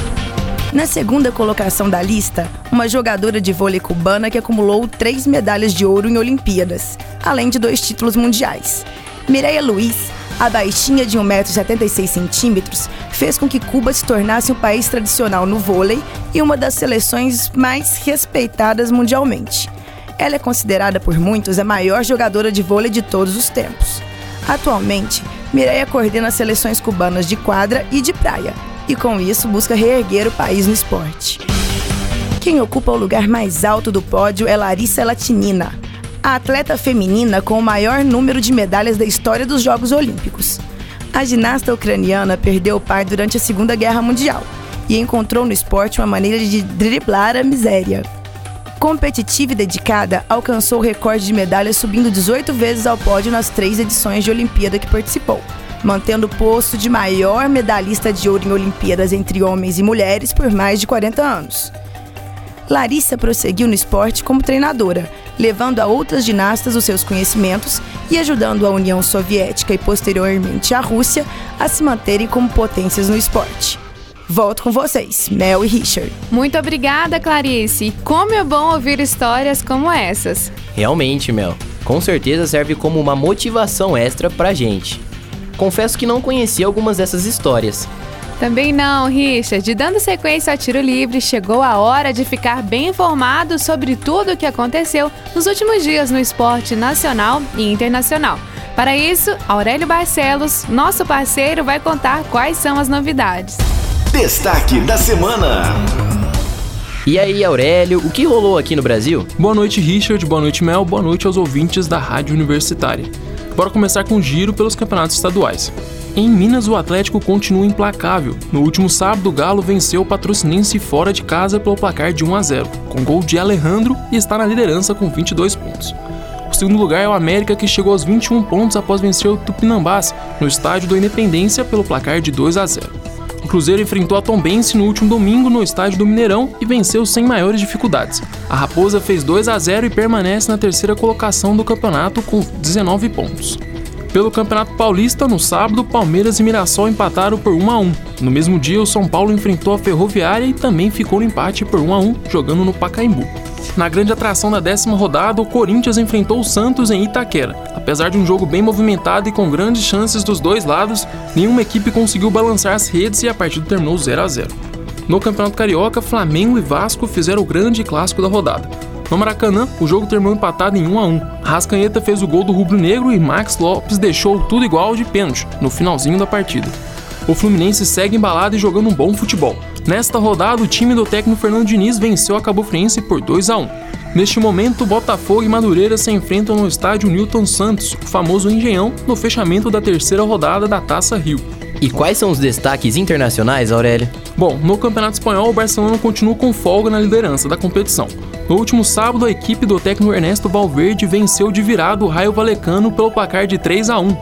Na 0.72 0.85
segunda 0.85 1.31
colocação 1.31 1.88
da 1.88 2.02
lista, 2.02 2.50
uma 2.72 2.88
jogadora 2.88 3.40
de 3.40 3.52
vôlei 3.52 3.81
cubana 3.81 4.31
que 4.31 4.37
acumulou 4.37 4.87
três 4.87 5.26
medalhas 5.26 5.72
de 5.72 5.87
ouro 5.87 6.09
em 6.09 6.18
Olimpíadas, 6.18 6.98
além 7.24 7.48
de 7.48 7.59
dois 7.59 7.81
títulos 7.81 8.16
mundiais. 8.16 8.85
Mireia 9.29 9.62
Luiz, 9.62 9.96
a 10.38 10.50
baixinha 10.50 11.07
de 11.07 11.18
1,76m, 11.18 12.88
fez 13.11 13.38
com 13.38 13.48
que 13.48 13.61
Cuba 13.61 13.92
se 13.92 14.05
tornasse 14.05 14.52
um 14.52 14.57
país 14.57 14.88
tradicional 14.88 15.46
no 15.46 15.59
vôlei 15.59 16.02
e 16.35 16.42
uma 16.42 16.57
das 16.57 16.74
seleções 16.74 17.50
mais 17.50 17.98
respeitadas 18.05 18.90
mundialmente. 18.90 19.70
Ela 20.18 20.37
é 20.37 20.38
considerada 20.38 20.98
por 20.98 21.18
muitos 21.18 21.59
a 21.59 21.64
maior 21.64 22.05
jogadora 22.05 22.50
de 22.50 22.62
vôlei 22.62 22.90
de 22.90 23.02
todos 23.02 23.37
os 23.37 23.48
tempos. 23.48 24.02
Atualmente, 24.46 25.22
Mireia 25.55 25.87
coordena 25.87 26.29
as 26.29 26.35
seleções 26.35 26.81
cubanas 26.81 27.26
de 27.26 27.37
quadra 27.37 27.87
e 27.90 28.00
de 28.02 28.12
praia, 28.12 28.52
e 28.88 28.94
com 28.94 29.20
isso 29.20 29.49
busca 29.49 29.75
reerguer 29.75 30.29
o 30.29 30.33
país 30.33 30.66
no 30.66 30.72
esporte. 30.72 31.38
Quem 32.40 32.61
ocupa 32.61 32.92
o 32.92 32.96
lugar 32.96 33.27
mais 33.27 33.64
alto 33.64 33.90
do 33.90 34.01
pódio 34.01 34.46
é 34.46 34.57
Larissa 34.57 35.05
Latinina, 35.05 35.72
a 36.27 36.35
atleta 36.35 36.77
feminina 36.77 37.40
com 37.40 37.57
o 37.57 37.62
maior 37.62 38.03
número 38.03 38.40
de 38.40 38.53
medalhas 38.53 38.96
da 38.96 39.05
história 39.05 39.46
dos 39.46 39.62
Jogos 39.62 39.92
Olímpicos. 39.92 40.59
A 41.12 41.25
ginasta 41.25 41.72
ucraniana 41.72 42.37
perdeu 42.37 42.77
o 42.77 42.81
pai 42.81 43.05
durante 43.05 43.37
a 43.37 43.40
Segunda 43.40 43.77
Guerra 43.77 44.03
Mundial 44.03 44.42
e 44.88 44.99
encontrou 44.99 45.46
no 45.46 45.53
esporte 45.53 46.01
uma 46.01 46.07
maneira 46.07 46.38
de 46.38 46.62
driblar 46.62 47.37
a 47.37 47.44
miséria. 47.44 48.03
Competitiva 48.81 49.53
e 49.53 49.55
dedicada, 49.55 50.25
alcançou 50.29 50.81
o 50.81 50.83
recorde 50.83 51.27
de 51.27 51.33
medalhas 51.33 51.77
subindo 51.77 52.11
18 52.11 52.53
vezes 52.53 52.88
ao 52.88 52.99
pódio 52.99 53.31
nas 53.31 53.49
três 53.49 53.79
edições 53.79 54.25
de 54.25 54.31
Olimpíada 54.33 54.81
que 54.81 54.87
participou 54.88 55.40
mantendo 55.85 56.27
o 56.27 56.31
posto 56.37 56.77
de 56.77 56.89
maior 56.89 57.49
medalhista 57.49 58.12
de 58.12 58.29
ouro 58.29 58.49
em 58.49 58.53
Olimpíadas 58.53 59.12
entre 59.12 59.43
homens 59.43 59.79
e 59.79 59.83
mulheres 59.83 60.33
por 60.33 60.51
mais 60.51 60.81
de 60.81 60.87
40 60.87 61.23
anos. 61.23 61.73
Larissa 62.69 63.17
prosseguiu 63.17 63.69
no 63.69 63.75
esporte 63.75 64.25
como 64.25 64.43
treinadora, 64.43 65.11
levando 65.39 65.79
a 65.81 65.87
outras 65.87 66.25
ginastas 66.25 66.75
os 66.75 66.85
seus 66.85 67.05
conhecimentos 67.05 67.81
e 68.11 68.19
ajudando 68.19 68.67
a 68.67 68.71
União 68.71 69.03
Soviética 69.03 69.73
e 69.75 69.79
posteriormente 69.79 70.75
a 70.75 70.81
Rússia 70.81 71.25
a 71.59 71.69
se 71.69 71.83
manterem 71.83 72.27
como 72.27 72.49
potências 72.49 73.09
no 73.09 73.17
esporte. 73.17 73.79
Volto 74.29 74.65
com 74.65 74.73
vocês, 74.73 75.29
Mel 75.31 75.65
e 75.65 75.69
Richard. 75.69 76.12
Muito 76.33 76.59
obrigada, 76.59 77.21
Clarice. 77.21 77.93
Como 78.03 78.35
é 78.35 78.43
bom 78.43 78.73
ouvir 78.73 78.99
histórias 78.99 79.62
como 79.62 79.91
essas. 79.91 80.51
Realmente, 80.75 81.31
Mel. 81.31 81.57
Com 81.85 82.01
certeza 82.01 82.49
serve 82.49 82.75
como 82.75 82.99
uma 82.99 83.15
motivação 83.15 83.97
extra 83.97 84.29
pra 84.29 84.53
gente. 84.53 85.01
Confesso 85.57 85.99
que 85.99 86.07
não 86.07 86.21
conhecia 86.21 86.66
algumas 86.66 86.99
dessas 86.99 87.25
histórias. 87.25 87.88
Também 88.38 88.73
não, 88.73 89.09
Richard. 89.09 89.75
Dando 89.75 89.99
sequência 89.99 90.53
ao 90.53 90.59
tiro 90.59 90.81
livre, 90.81 91.21
chegou 91.21 91.62
a 91.62 91.79
hora 91.79 92.12
de 92.12 92.25
ficar 92.25 92.62
bem 92.62 92.88
informado 92.88 93.59
sobre 93.59 93.97
tudo 93.97 94.33
o 94.33 94.37
que 94.37 94.45
aconteceu 94.45 95.11
nos 95.35 95.47
últimos 95.47 95.83
dias 95.83 96.11
no 96.11 96.19
esporte 96.19 96.77
nacional 96.77 97.40
e 97.57 97.73
internacional. 97.73 98.38
Para 98.75 98.95
isso, 98.95 99.35
Aurélio 99.49 99.87
Barcelos, 99.87 100.66
nosso 100.69 101.07
parceiro, 101.07 101.64
vai 101.64 101.81
contar 101.81 102.25
quais 102.25 102.59
são 102.59 102.79
as 102.79 102.88
novidades. 102.88 103.57
Destaque 104.12 104.81
da 104.81 104.99
semana. 104.99 105.62
E 107.07 107.19
aí, 107.19 107.42
Aurélio, 107.42 108.01
o 108.01 108.11
que 108.11 108.25
rolou 108.25 108.59
aqui 108.59 108.77
no 108.77 108.83
Brasil? 108.83 109.27
Boa 109.38 109.55
noite, 109.55 109.81
Richard. 109.81 110.27
Boa 110.27 110.42
noite, 110.42 110.62
Mel. 110.62 110.85
Boa 110.85 111.01
noite 111.01 111.27
aos 111.27 111.38
ouvintes 111.38 111.87
da 111.87 111.99
Rádio 111.99 112.35
Universitária. 112.35 113.07
Bora 113.57 113.71
começar 113.71 114.05
com 114.05 114.16
o 114.16 114.23
giro 114.23 114.53
pelos 114.53 114.75
campeonatos 114.75 115.16
estaduais. 115.16 115.73
Em 116.14 116.29
Minas, 116.29 116.69
o 116.69 116.77
Atlético 116.77 117.19
continua 117.19 117.64
implacável. 117.64 118.37
No 118.53 118.61
último 118.61 118.88
sábado, 118.88 119.31
o 119.31 119.33
Galo 119.33 119.62
venceu 119.62 120.03
o 120.03 120.07
Patrocinense 120.07 120.79
fora 120.79 121.11
de 121.11 121.23
casa 121.23 121.59
pelo 121.59 121.75
placar 121.75 122.12
de 122.12 122.23
1 122.23 122.35
a 122.35 122.42
0, 122.42 122.69
com 122.90 123.03
gol 123.03 123.21
de 123.21 123.38
Alejandro 123.38 123.97
e 124.12 124.16
está 124.16 124.37
na 124.37 124.45
liderança 124.45 124.95
com 124.95 125.09
22 125.09 125.57
pontos. 125.57 125.95
O 126.51 126.55
segundo 126.55 126.79
lugar 126.79 127.01
é 127.01 127.09
o 127.09 127.12
América, 127.12 127.57
que 127.57 127.66
chegou 127.66 127.92
aos 127.92 128.05
21 128.05 128.42
pontos 128.42 128.77
após 128.77 129.01
vencer 129.01 129.31
o 129.31 129.38
Tupinambás 129.38 130.14
no 130.38 130.47
estádio 130.47 130.88
do 130.88 130.97
Independência 130.97 131.64
pelo 131.64 131.83
placar 131.83 132.21
de 132.21 132.31
2 132.31 132.59
a 132.59 132.66
0. 132.66 133.15
O 133.42 133.49
Cruzeiro 133.49 133.83
enfrentou 133.83 134.18
a 134.18 134.22
Tombense 134.22 134.77
no 134.77 134.85
último 134.85 135.09
domingo 135.09 135.49
no 135.49 135.62
estádio 135.62 135.99
do 135.99 136.07
Mineirão 136.07 136.51
e 136.61 136.64
venceu 136.64 137.07
sem 137.07 137.25
maiores 137.25 137.61
dificuldades. 137.61 138.22
A 138.49 138.57
Raposa 138.57 139.01
fez 139.01 139.22
2 139.22 139.49
a 139.49 139.59
0 139.59 139.87
e 139.87 139.90
permanece 139.90 140.49
na 140.49 140.59
terceira 140.59 140.96
colocação 140.96 141.57
do 141.57 141.64
campeonato 141.64 142.22
com 142.22 142.40
19 142.40 143.09
pontos. 143.11 143.59
Pelo 144.12 144.31
Campeonato 144.31 144.72
Paulista, 144.77 145.29
no 145.29 145.38
sábado, 145.38 145.85
Palmeiras 145.85 146.40
e 146.40 146.42
Mirassol 146.42 146.88
empataram 146.88 147.37
por 147.37 147.53
1 147.53 147.70
a 147.70 147.79
1. 147.79 147.92
No 148.22 148.31
mesmo 148.31 148.59
dia, 148.59 148.81
o 148.81 148.87
São 148.87 149.07
Paulo 149.07 149.31
enfrentou 149.31 149.75
a 149.75 149.79
Ferroviária 149.79 150.46
e 150.46 150.55
também 150.55 150.90
ficou 150.90 151.18
no 151.20 151.27
empate 151.27 151.66
por 151.66 151.81
1 151.81 151.92
a 151.92 151.99
1, 151.99 152.14
jogando 152.31 152.64
no 152.64 152.72
Pacaembu. 152.72 153.29
Na 153.74 153.88
grande 153.88 154.12
atração 154.12 154.50
da 154.50 154.61
décima 154.61 154.96
rodada, 154.96 155.40
o 155.40 155.46
Corinthians 155.46 155.98
enfrentou 155.98 156.40
o 156.40 156.44
Santos 156.44 156.90
em 156.90 157.05
Itaquera. 157.05 157.55
Apesar 157.74 158.11
de 158.11 158.18
um 158.18 158.26
jogo 158.26 158.44
bem 158.44 158.62
movimentado 158.62 159.29
e 159.29 159.33
com 159.33 159.50
grandes 159.50 159.83
chances 159.83 160.24
dos 160.24 160.40
dois 160.40 160.64
lados, 160.64 161.07
nenhuma 161.35 161.62
equipe 161.62 161.90
conseguiu 161.90 162.31
balançar 162.31 162.74
as 162.74 162.88
redes 162.88 163.22
e 163.22 163.29
a 163.29 163.35
partida 163.35 163.66
terminou 163.66 163.96
0 163.96 164.22
a 164.22 164.29
0. 164.29 164.48
No 165.09 165.20
Campeonato 165.20 165.57
Carioca, 165.57 166.02
Flamengo 166.02 166.59
e 166.59 166.61
Vasco 166.61 167.07
fizeram 167.07 167.42
o 167.42 167.46
grande 167.46 167.85
clássico 167.85 168.20
da 168.20 168.29
rodada. 168.29 168.68
No 169.11 169.16
Maracanã, 169.16 169.68
o 169.81 169.87
jogo 169.87 170.07
terminou 170.07 170.35
empatado 170.35 170.76
em 170.76 170.87
1 170.87 170.98
a 170.98 171.07
1. 171.07 171.20
Rascanheta 171.44 172.00
fez 172.00 172.22
o 172.22 172.26
gol 172.26 172.42
do 172.42 172.52
rubro-negro 172.52 173.12
e 173.12 173.20
Max 173.20 173.59
Lopes 173.59 173.98
deixou 173.98 174.40
tudo 174.44 174.64
igual 174.64 174.96
de 174.96 175.05
pênalti 175.05 175.46
no 175.61 175.70
finalzinho 175.70 176.18
da 176.18 176.26
partida. 176.26 176.68
O 177.29 177.35
Fluminense 177.35 177.87
segue 177.87 178.16
embalado 178.16 178.57
e 178.57 178.59
jogando 178.59 178.88
um 178.88 178.94
bom 178.94 179.14
futebol. 179.14 179.57
Nesta 179.87 180.18
rodada, 180.18 180.61
o 180.61 180.66
time 180.66 180.96
do 180.96 181.07
técnico 181.07 181.40
Fernando 181.40 181.64
Diniz 181.64 181.96
venceu 181.96 182.35
a 182.35 182.40
Cabo 182.42 182.64
Friense 182.64 183.01
por 183.01 183.20
2 183.20 183.51
a 183.51 183.57
1. 183.57 183.68
Neste 184.16 184.40
momento, 184.40 184.87
Botafogo 184.87 185.42
e 185.42 185.48
Madureira 185.48 185.98
se 185.98 186.11
enfrentam 186.11 186.57
no 186.57 186.66
estádio 186.66 187.11
Newton 187.11 187.44
Santos, 187.44 187.92
o 187.92 188.07
famoso 188.07 188.48
Engenhão, 188.48 188.90
no 189.07 189.14
fechamento 189.14 189.70
da 189.70 189.79
terceira 189.79 190.22
rodada 190.22 190.66
da 190.66 190.81
Taça 190.81 191.18
Rio. 191.18 191.38
E 191.83 191.90
quais 191.90 192.16
são 192.16 192.31
os 192.31 192.38
destaques 192.38 192.96
internacionais, 192.96 193.70
Aurélio? 193.70 194.09
Bom, 194.35 194.57
no 194.57 194.79
Campeonato 194.79 195.18
Espanhol, 195.18 195.50
o 195.50 195.52
Barcelona 195.52 195.98
continua 195.98 196.35
com 196.35 196.50
folga 196.50 196.88
na 196.88 196.98
liderança 196.98 197.46
da 197.46 197.59
competição. 197.59 198.09
No 198.48 198.57
último 198.57 198.83
sábado, 198.83 199.26
a 199.26 199.31
equipe 199.31 199.66
do 199.66 199.79
técnico 199.79 200.14
Ernesto 200.14 200.48
Valverde 200.48 201.05
venceu 201.05 201.52
de 201.52 201.61
virada 201.61 202.02
o 202.02 202.09
Raio 202.09 202.33
Valecano 202.33 202.90
pelo 202.90 203.11
placar 203.11 203.46
de 203.46 203.59
3 203.59 203.90
a 203.90 203.98
1. 203.98 204.16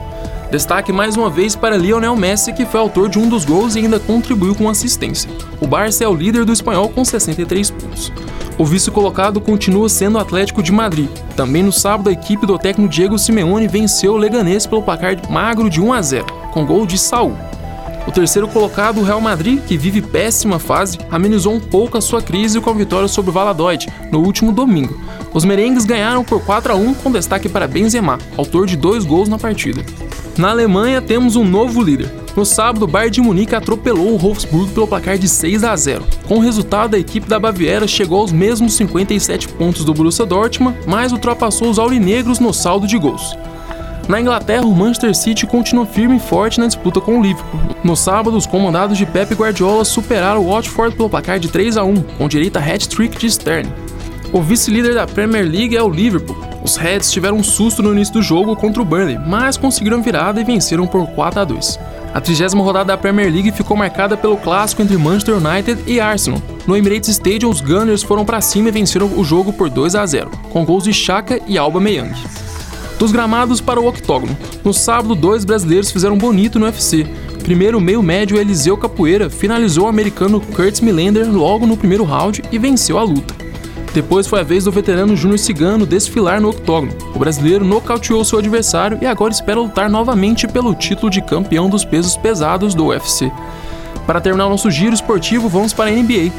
Destaque 0.50 0.92
mais 0.92 1.16
uma 1.16 1.30
vez 1.30 1.54
para 1.54 1.76
Lionel 1.76 2.16
Messi, 2.16 2.52
que 2.52 2.66
foi 2.66 2.80
autor 2.80 3.08
de 3.08 3.20
um 3.20 3.28
dos 3.28 3.44
gols 3.44 3.76
e 3.76 3.78
ainda 3.78 4.00
contribuiu 4.00 4.56
com 4.56 4.68
assistência. 4.68 5.30
O 5.60 5.68
Barça 5.68 6.02
é 6.02 6.08
o 6.08 6.14
líder 6.14 6.44
do 6.44 6.52
espanhol 6.52 6.88
com 6.88 7.04
63 7.04 7.70
pontos. 7.70 8.12
O 8.56 8.64
vice-colocado 8.64 9.40
continua 9.40 9.88
sendo 9.88 10.16
o 10.16 10.20
Atlético 10.20 10.62
de 10.62 10.70
Madrid. 10.70 11.08
Também 11.36 11.62
no 11.62 11.72
sábado, 11.72 12.08
a 12.08 12.12
equipe 12.12 12.46
do 12.46 12.56
técnico 12.56 12.92
Diego 12.92 13.18
Simeone 13.18 13.66
venceu 13.66 14.12
o 14.12 14.16
Leganês 14.16 14.64
pelo 14.64 14.82
placar 14.82 15.16
magro 15.28 15.68
de 15.68 15.80
1 15.80 15.92
a 15.92 16.00
0, 16.00 16.26
com 16.52 16.64
gol 16.64 16.86
de 16.86 16.96
Saul. 16.96 17.36
O 18.06 18.12
terceiro 18.12 18.46
colocado, 18.46 19.00
o 19.00 19.02
Real 19.02 19.20
Madrid, 19.20 19.60
que 19.66 19.76
vive 19.76 20.00
péssima 20.00 20.58
fase, 20.60 20.98
amenizou 21.10 21.54
um 21.54 21.60
pouco 21.60 21.98
a 21.98 22.00
sua 22.00 22.22
crise 22.22 22.60
com 22.60 22.70
a 22.70 22.74
vitória 22.74 23.08
sobre 23.08 23.30
o 23.30 23.34
Valladolid 23.34 23.88
no 24.12 24.20
último 24.20 24.52
domingo. 24.52 25.00
Os 25.32 25.44
merengues 25.44 25.84
ganharam 25.84 26.22
por 26.22 26.40
4 26.44 26.74
a 26.74 26.76
1 26.76 26.94
com 26.94 27.10
destaque 27.10 27.48
para 27.48 27.66
Benzema, 27.66 28.18
autor 28.36 28.66
de 28.66 28.76
dois 28.76 29.04
gols 29.04 29.28
na 29.28 29.38
partida. 29.38 29.84
Na 30.36 30.50
Alemanha 30.50 31.00
temos 31.00 31.36
um 31.36 31.44
novo 31.44 31.80
líder. 31.80 32.12
No 32.36 32.44
sábado, 32.44 32.82
o 32.82 32.88
Bayern 32.88 33.12
de 33.12 33.20
Munique 33.20 33.54
atropelou 33.54 34.14
o 34.14 34.18
Wolfsburg 34.18 34.72
pelo 34.72 34.88
placar 34.88 35.16
de 35.16 35.28
6 35.28 35.62
a 35.62 35.76
0. 35.76 36.04
Com 36.26 36.38
o 36.38 36.40
resultado, 36.40 36.96
a 36.96 36.98
equipe 36.98 37.28
da 37.28 37.38
Baviera 37.38 37.86
chegou 37.86 38.20
aos 38.20 38.32
mesmos 38.32 38.74
57 38.74 39.48
pontos 39.50 39.84
do 39.84 39.94
Borussia 39.94 40.26
Dortmund, 40.26 40.76
mas 40.86 41.12
ultrapassou 41.12 41.70
os 41.70 41.78
aurinegros 41.78 42.40
no 42.40 42.52
saldo 42.52 42.88
de 42.88 42.98
gols. 42.98 43.36
Na 44.08 44.20
Inglaterra, 44.20 44.66
o 44.66 44.74
Manchester 44.74 45.14
City 45.14 45.46
continua 45.46 45.86
firme 45.86 46.16
e 46.16 46.20
forte 46.20 46.58
na 46.58 46.66
disputa 46.66 47.00
com 47.00 47.20
o 47.20 47.22
Liverpool. 47.22 47.60
No 47.84 47.96
sábado, 47.96 48.36
os 48.36 48.46
comandados 48.46 48.98
de 48.98 49.06
Pep 49.06 49.32
Guardiola 49.34 49.84
superaram 49.84 50.44
o 50.44 50.50
Watford 50.50 50.96
pelo 50.96 51.08
placar 51.08 51.38
de 51.38 51.48
3 51.48 51.76
a 51.76 51.84
1, 51.84 52.02
com 52.18 52.28
direito 52.28 52.56
a 52.56 52.60
hat-trick 52.60 53.16
de 53.16 53.28
Sterling. 53.28 53.72
O 54.32 54.42
vice-líder 54.42 54.94
da 54.94 55.06
Premier 55.06 55.48
League 55.48 55.76
é 55.76 55.82
o 55.82 55.88
Liverpool. 55.88 56.53
Os 56.64 56.76
Reds 56.76 57.12
tiveram 57.12 57.36
um 57.36 57.42
susto 57.42 57.82
no 57.82 57.92
início 57.92 58.14
do 58.14 58.22
jogo 58.22 58.56
contra 58.56 58.80
o 58.80 58.86
Burnley, 58.86 59.18
mas 59.18 59.58
conseguiram 59.58 60.00
virada 60.00 60.40
e 60.40 60.44
venceram 60.44 60.86
por 60.86 61.06
4 61.08 61.40
a 61.40 61.44
2. 61.44 61.78
A 62.14 62.20
trigésima 62.22 62.64
rodada 62.64 62.86
da 62.86 62.96
Premier 62.96 63.30
League 63.30 63.52
ficou 63.52 63.76
marcada 63.76 64.16
pelo 64.16 64.38
clássico 64.38 64.80
entre 64.80 64.96
Manchester 64.96 65.36
United 65.36 65.84
e 65.86 66.00
Arsenal. 66.00 66.40
No 66.66 66.74
Emirates 66.74 67.10
Stadium, 67.10 67.50
os 67.50 67.60
Gunners 67.60 68.02
foram 68.02 68.24
para 68.24 68.40
cima 68.40 68.70
e 68.70 68.72
venceram 68.72 69.08
o 69.14 69.22
jogo 69.22 69.52
por 69.52 69.68
2 69.68 69.94
a 69.94 70.06
0, 70.06 70.30
com 70.50 70.64
gols 70.64 70.84
de 70.84 70.94
Chaka 70.94 71.38
e 71.46 71.58
Alba 71.58 71.80
Meyang. 71.80 72.14
Dos 72.98 73.12
gramados 73.12 73.60
para 73.60 73.78
o 73.78 73.86
octógono. 73.86 74.34
No 74.64 74.72
sábado, 74.72 75.14
dois 75.14 75.44
brasileiros 75.44 75.90
fizeram 75.90 76.16
bonito 76.16 76.58
no 76.58 76.64
UFC. 76.64 77.06
Primeiro, 77.42 77.76
o 77.76 77.80
meio-médio 77.80 78.38
Eliseu 78.38 78.78
Capoeira 78.78 79.28
finalizou 79.28 79.84
o 79.84 79.88
americano 79.88 80.40
Curtis 80.40 80.80
Millender 80.80 81.30
logo 81.30 81.66
no 81.66 81.76
primeiro 81.76 82.04
round 82.04 82.42
e 82.50 82.58
venceu 82.58 82.96
a 82.96 83.02
luta. 83.02 83.43
Depois 83.94 84.26
foi 84.26 84.40
a 84.40 84.42
vez 84.42 84.64
do 84.64 84.72
veterano 84.72 85.16
Júnior 85.16 85.38
Cigano 85.38 85.86
desfilar 85.86 86.40
no 86.40 86.50
octógono. 86.50 86.92
O 87.14 87.18
brasileiro 87.20 87.64
nocauteou 87.64 88.24
seu 88.24 88.40
adversário 88.40 88.98
e 89.00 89.06
agora 89.06 89.32
espera 89.32 89.60
lutar 89.60 89.88
novamente 89.88 90.48
pelo 90.48 90.74
título 90.74 91.08
de 91.08 91.22
campeão 91.22 91.70
dos 91.70 91.84
pesos 91.84 92.16
pesados 92.16 92.74
do 92.74 92.86
UFC. 92.86 93.30
Para 94.04 94.20
terminar 94.20 94.46
o 94.46 94.50
nosso 94.50 94.68
giro 94.68 94.92
esportivo, 94.92 95.48
vamos 95.48 95.72
para 95.72 95.90
a 95.90 95.92
NBA. 95.92 96.32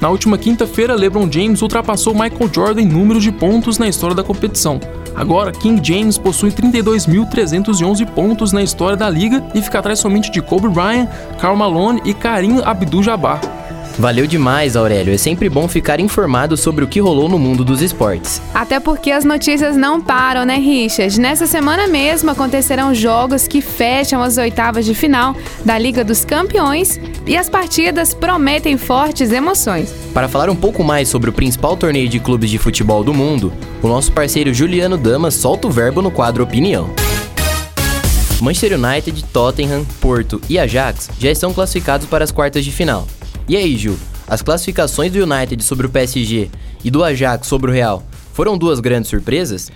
Na 0.00 0.08
última 0.08 0.38
quinta-feira, 0.38 0.96
LeBron 0.96 1.30
James 1.30 1.60
ultrapassou 1.60 2.14
Michael 2.14 2.50
Jordan 2.50 2.80
em 2.80 2.88
número 2.88 3.20
de 3.20 3.30
pontos 3.30 3.76
na 3.76 3.86
história 3.86 4.16
da 4.16 4.24
competição. 4.24 4.80
Agora, 5.14 5.52
King 5.52 5.86
James 5.86 6.16
possui 6.16 6.50
32.311 6.50 8.06
pontos 8.06 8.52
na 8.52 8.62
história 8.62 8.96
da 8.96 9.10
liga 9.10 9.44
e 9.54 9.60
fica 9.60 9.80
atrás 9.80 9.98
somente 9.98 10.30
de 10.30 10.40
Kobe 10.40 10.68
Bryant, 10.68 11.08
Karl 11.38 11.56
Malone 11.56 12.00
e 12.06 12.14
Karim 12.14 12.62
Abdul-Jabbar. 12.64 13.61
Valeu 13.98 14.26
demais, 14.26 14.76
Aurélio. 14.76 15.12
É 15.12 15.18
sempre 15.18 15.48
bom 15.48 15.68
ficar 15.68 16.00
informado 16.00 16.56
sobre 16.56 16.84
o 16.84 16.88
que 16.88 17.00
rolou 17.00 17.28
no 17.28 17.38
mundo 17.38 17.64
dos 17.64 17.82
esportes. 17.82 18.40
Até 18.54 18.80
porque 18.80 19.10
as 19.10 19.24
notícias 19.24 19.76
não 19.76 20.00
param, 20.00 20.44
né, 20.44 20.56
Richard? 20.56 21.20
Nessa 21.20 21.46
semana 21.46 21.86
mesmo 21.86 22.30
acontecerão 22.30 22.94
jogos 22.94 23.46
que 23.46 23.60
fecham 23.60 24.22
as 24.22 24.38
oitavas 24.38 24.84
de 24.84 24.94
final 24.94 25.36
da 25.64 25.78
Liga 25.78 26.02
dos 26.02 26.24
Campeões 26.24 26.98
e 27.26 27.36
as 27.36 27.48
partidas 27.48 28.14
prometem 28.14 28.76
fortes 28.76 29.30
emoções. 29.30 29.92
Para 30.14 30.28
falar 30.28 30.50
um 30.50 30.56
pouco 30.56 30.82
mais 30.82 31.08
sobre 31.08 31.30
o 31.30 31.32
principal 31.32 31.76
torneio 31.76 32.08
de 32.08 32.18
clubes 32.18 32.50
de 32.50 32.58
futebol 32.58 33.04
do 33.04 33.14
mundo, 33.14 33.52
o 33.82 33.88
nosso 33.88 34.12
parceiro 34.12 34.52
Juliano 34.52 34.96
Damas 34.96 35.34
solta 35.34 35.68
o 35.68 35.70
verbo 35.70 36.02
no 36.02 36.10
quadro 36.10 36.42
Opinião. 36.42 36.90
Manchester 38.40 38.76
United, 38.76 39.24
Tottenham, 39.26 39.84
Porto 40.00 40.40
e 40.48 40.58
Ajax 40.58 41.08
já 41.16 41.30
estão 41.30 41.52
classificados 41.52 42.08
para 42.08 42.24
as 42.24 42.32
quartas 42.32 42.64
de 42.64 42.72
final. 42.72 43.06
E 43.52 43.56
aí, 43.58 43.76
Gil? 43.76 43.98
As 44.26 44.40
classificações 44.40 45.12
do 45.12 45.22
United 45.22 45.62
sobre 45.62 45.86
o 45.86 45.90
PSG 45.90 46.48
e 46.82 46.90
do 46.90 47.04
Ajax 47.04 47.46
sobre 47.46 47.70
o 47.70 47.74
Real 47.74 48.02
foram 48.32 48.56
duas 48.56 48.80
grandes 48.80 49.10
surpresas? 49.10 49.70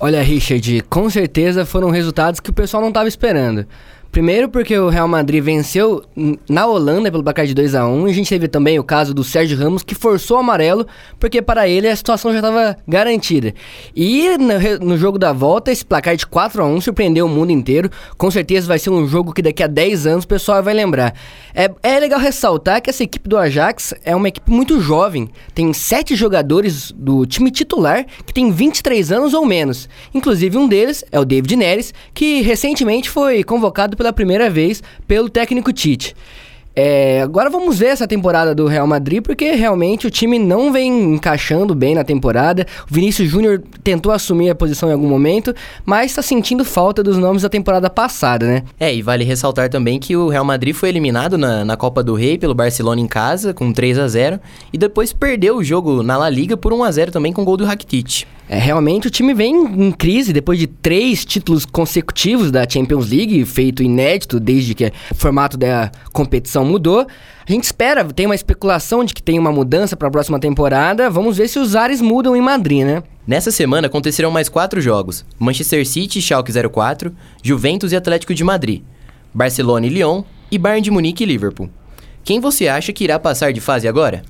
Olha, 0.00 0.20
Richard, 0.20 0.80
com 0.90 1.08
certeza 1.08 1.64
foram 1.64 1.88
resultados 1.88 2.40
que 2.40 2.50
o 2.50 2.52
pessoal 2.52 2.80
não 2.80 2.88
estava 2.88 3.06
esperando. 3.06 3.64
Primeiro 4.12 4.46
porque 4.46 4.78
o 4.78 4.90
Real 4.90 5.08
Madrid 5.08 5.42
venceu 5.42 6.04
na 6.46 6.66
Holanda 6.66 7.10
pelo 7.10 7.24
placar 7.24 7.46
de 7.46 7.54
2 7.54 7.74
a 7.74 7.86
1 7.86 8.08
e 8.08 8.10
a 8.10 8.14
gente 8.14 8.28
teve 8.28 8.46
também 8.46 8.78
o 8.78 8.84
caso 8.84 9.14
do 9.14 9.24
Sérgio 9.24 9.56
Ramos 9.56 9.82
que 9.82 9.94
forçou 9.94 10.36
o 10.36 10.40
amarelo 10.40 10.86
porque 11.18 11.40
para 11.40 11.66
ele 11.66 11.88
a 11.88 11.96
situação 11.96 12.30
já 12.30 12.40
estava 12.40 12.76
garantida. 12.86 13.54
E 13.96 14.36
no, 14.36 14.86
no, 14.86 14.98
jogo 14.98 15.18
da 15.18 15.32
volta 15.32 15.72
esse 15.72 15.82
placar 15.82 16.14
de 16.14 16.26
4 16.26 16.62
a 16.62 16.66
1 16.66 16.82
surpreendeu 16.82 17.24
o 17.24 17.28
mundo 17.28 17.52
inteiro. 17.52 17.88
Com 18.18 18.30
certeza 18.30 18.66
vai 18.66 18.78
ser 18.78 18.90
um 18.90 19.08
jogo 19.08 19.32
que 19.32 19.40
daqui 19.40 19.62
a 19.62 19.66
10 19.66 20.06
anos 20.06 20.24
o 20.26 20.28
pessoal 20.28 20.62
vai 20.62 20.74
lembrar. 20.74 21.14
É, 21.54 21.70
é 21.82 21.98
legal 21.98 22.20
ressaltar 22.20 22.82
que 22.82 22.90
essa 22.90 23.02
equipe 23.02 23.26
do 23.26 23.38
Ajax 23.38 23.94
é 24.04 24.14
uma 24.14 24.28
equipe 24.28 24.50
muito 24.50 24.78
jovem. 24.78 25.30
Tem 25.54 25.72
sete 25.72 26.14
jogadores 26.14 26.92
do 26.92 27.24
time 27.24 27.50
titular 27.50 28.04
que 28.26 28.34
tem 28.34 28.52
23 28.52 29.10
anos 29.10 29.32
ou 29.32 29.46
menos. 29.46 29.88
Inclusive 30.12 30.58
um 30.58 30.68
deles 30.68 31.02
é 31.10 31.18
o 31.18 31.24
David 31.24 31.56
Neres, 31.56 31.94
que 32.12 32.42
recentemente 32.42 33.08
foi 33.08 33.42
convocado 33.42 34.01
pela 34.02 34.12
primeira 34.12 34.50
vez 34.50 34.82
pelo 35.06 35.30
técnico 35.30 35.72
Tite. 35.72 36.14
É, 36.74 37.20
agora 37.20 37.50
vamos 37.50 37.78
ver 37.78 37.88
essa 37.88 38.08
temporada 38.08 38.54
do 38.54 38.66
Real 38.66 38.86
Madrid, 38.86 39.22
porque 39.22 39.52
realmente 39.52 40.06
o 40.06 40.10
time 40.10 40.38
não 40.38 40.72
vem 40.72 41.14
encaixando 41.14 41.74
bem 41.74 41.94
na 41.94 42.02
temporada. 42.02 42.66
O 42.90 42.94
Vinícius 42.94 43.28
Júnior 43.28 43.62
tentou 43.84 44.10
assumir 44.10 44.48
a 44.48 44.54
posição 44.54 44.88
em 44.88 44.92
algum 44.92 45.06
momento, 45.06 45.54
mas 45.84 46.10
está 46.10 46.22
sentindo 46.22 46.64
falta 46.64 47.02
dos 47.02 47.18
nomes 47.18 47.42
da 47.42 47.48
temporada 47.48 47.90
passada, 47.90 48.46
né? 48.46 48.62
É, 48.80 48.92
e 48.92 49.02
vale 49.02 49.22
ressaltar 49.22 49.68
também 49.68 50.00
que 50.00 50.16
o 50.16 50.28
Real 50.28 50.46
Madrid 50.46 50.74
foi 50.74 50.88
eliminado 50.88 51.36
na, 51.36 51.62
na 51.62 51.76
Copa 51.76 52.02
do 52.02 52.14
Rei 52.14 52.38
pelo 52.38 52.54
Barcelona 52.54 53.00
em 53.02 53.06
casa, 53.06 53.52
com 53.52 53.70
3 53.70 53.98
a 53.98 54.08
0 54.08 54.40
e 54.72 54.78
depois 54.78 55.12
perdeu 55.12 55.58
o 55.58 55.62
jogo 55.62 56.02
na 56.02 56.16
La 56.16 56.30
Liga 56.30 56.56
por 56.56 56.72
1 56.72 56.84
a 56.84 56.90
0 56.90 57.12
também 57.12 57.34
com 57.34 57.44
gol 57.44 57.58
do 57.58 57.66
Rakitic. 57.66 58.24
É, 58.52 58.58
realmente 58.58 59.06
o 59.06 59.10
time 59.10 59.32
vem 59.32 59.54
em 59.64 59.90
crise 59.90 60.30
depois 60.30 60.58
de 60.58 60.66
três 60.66 61.24
títulos 61.24 61.64
consecutivos 61.64 62.50
da 62.50 62.68
Champions 62.68 63.08
League, 63.08 63.46
feito 63.46 63.82
inédito 63.82 64.38
desde 64.38 64.74
que 64.74 64.92
o 65.10 65.14
formato 65.14 65.56
da 65.56 65.90
competição 66.12 66.62
mudou. 66.62 67.06
A 67.48 67.50
gente 67.50 67.64
espera, 67.64 68.04
tem 68.04 68.26
uma 68.26 68.34
especulação 68.34 69.04
de 69.04 69.14
que 69.14 69.22
tem 69.22 69.38
uma 69.38 69.50
mudança 69.50 69.96
para 69.96 70.08
a 70.08 70.10
próxima 70.10 70.38
temporada. 70.38 71.08
Vamos 71.08 71.38
ver 71.38 71.48
se 71.48 71.58
os 71.58 71.74
ares 71.74 72.02
mudam 72.02 72.36
em 72.36 72.42
Madrid, 72.42 72.84
né? 72.84 73.02
Nessa 73.26 73.50
semana 73.50 73.86
acontecerão 73.86 74.30
mais 74.30 74.50
quatro 74.50 74.82
jogos: 74.82 75.24
Manchester 75.38 75.88
City 75.88 76.18
e 76.18 76.22
Schalke 76.22 76.52
04, 76.52 77.10
Juventus 77.42 77.90
e 77.90 77.96
Atlético 77.96 78.34
de 78.34 78.44
Madrid, 78.44 78.82
Barcelona 79.32 79.86
e 79.86 79.88
Lyon 79.88 80.24
e 80.50 80.58
Bayern 80.58 80.82
de 80.82 80.90
Munique 80.90 81.22
e 81.22 81.26
Liverpool. 81.26 81.70
Quem 82.22 82.38
você 82.38 82.68
acha 82.68 82.92
que 82.92 83.02
irá 83.02 83.18
passar 83.18 83.50
de 83.50 83.62
fase 83.62 83.88
agora? 83.88 84.22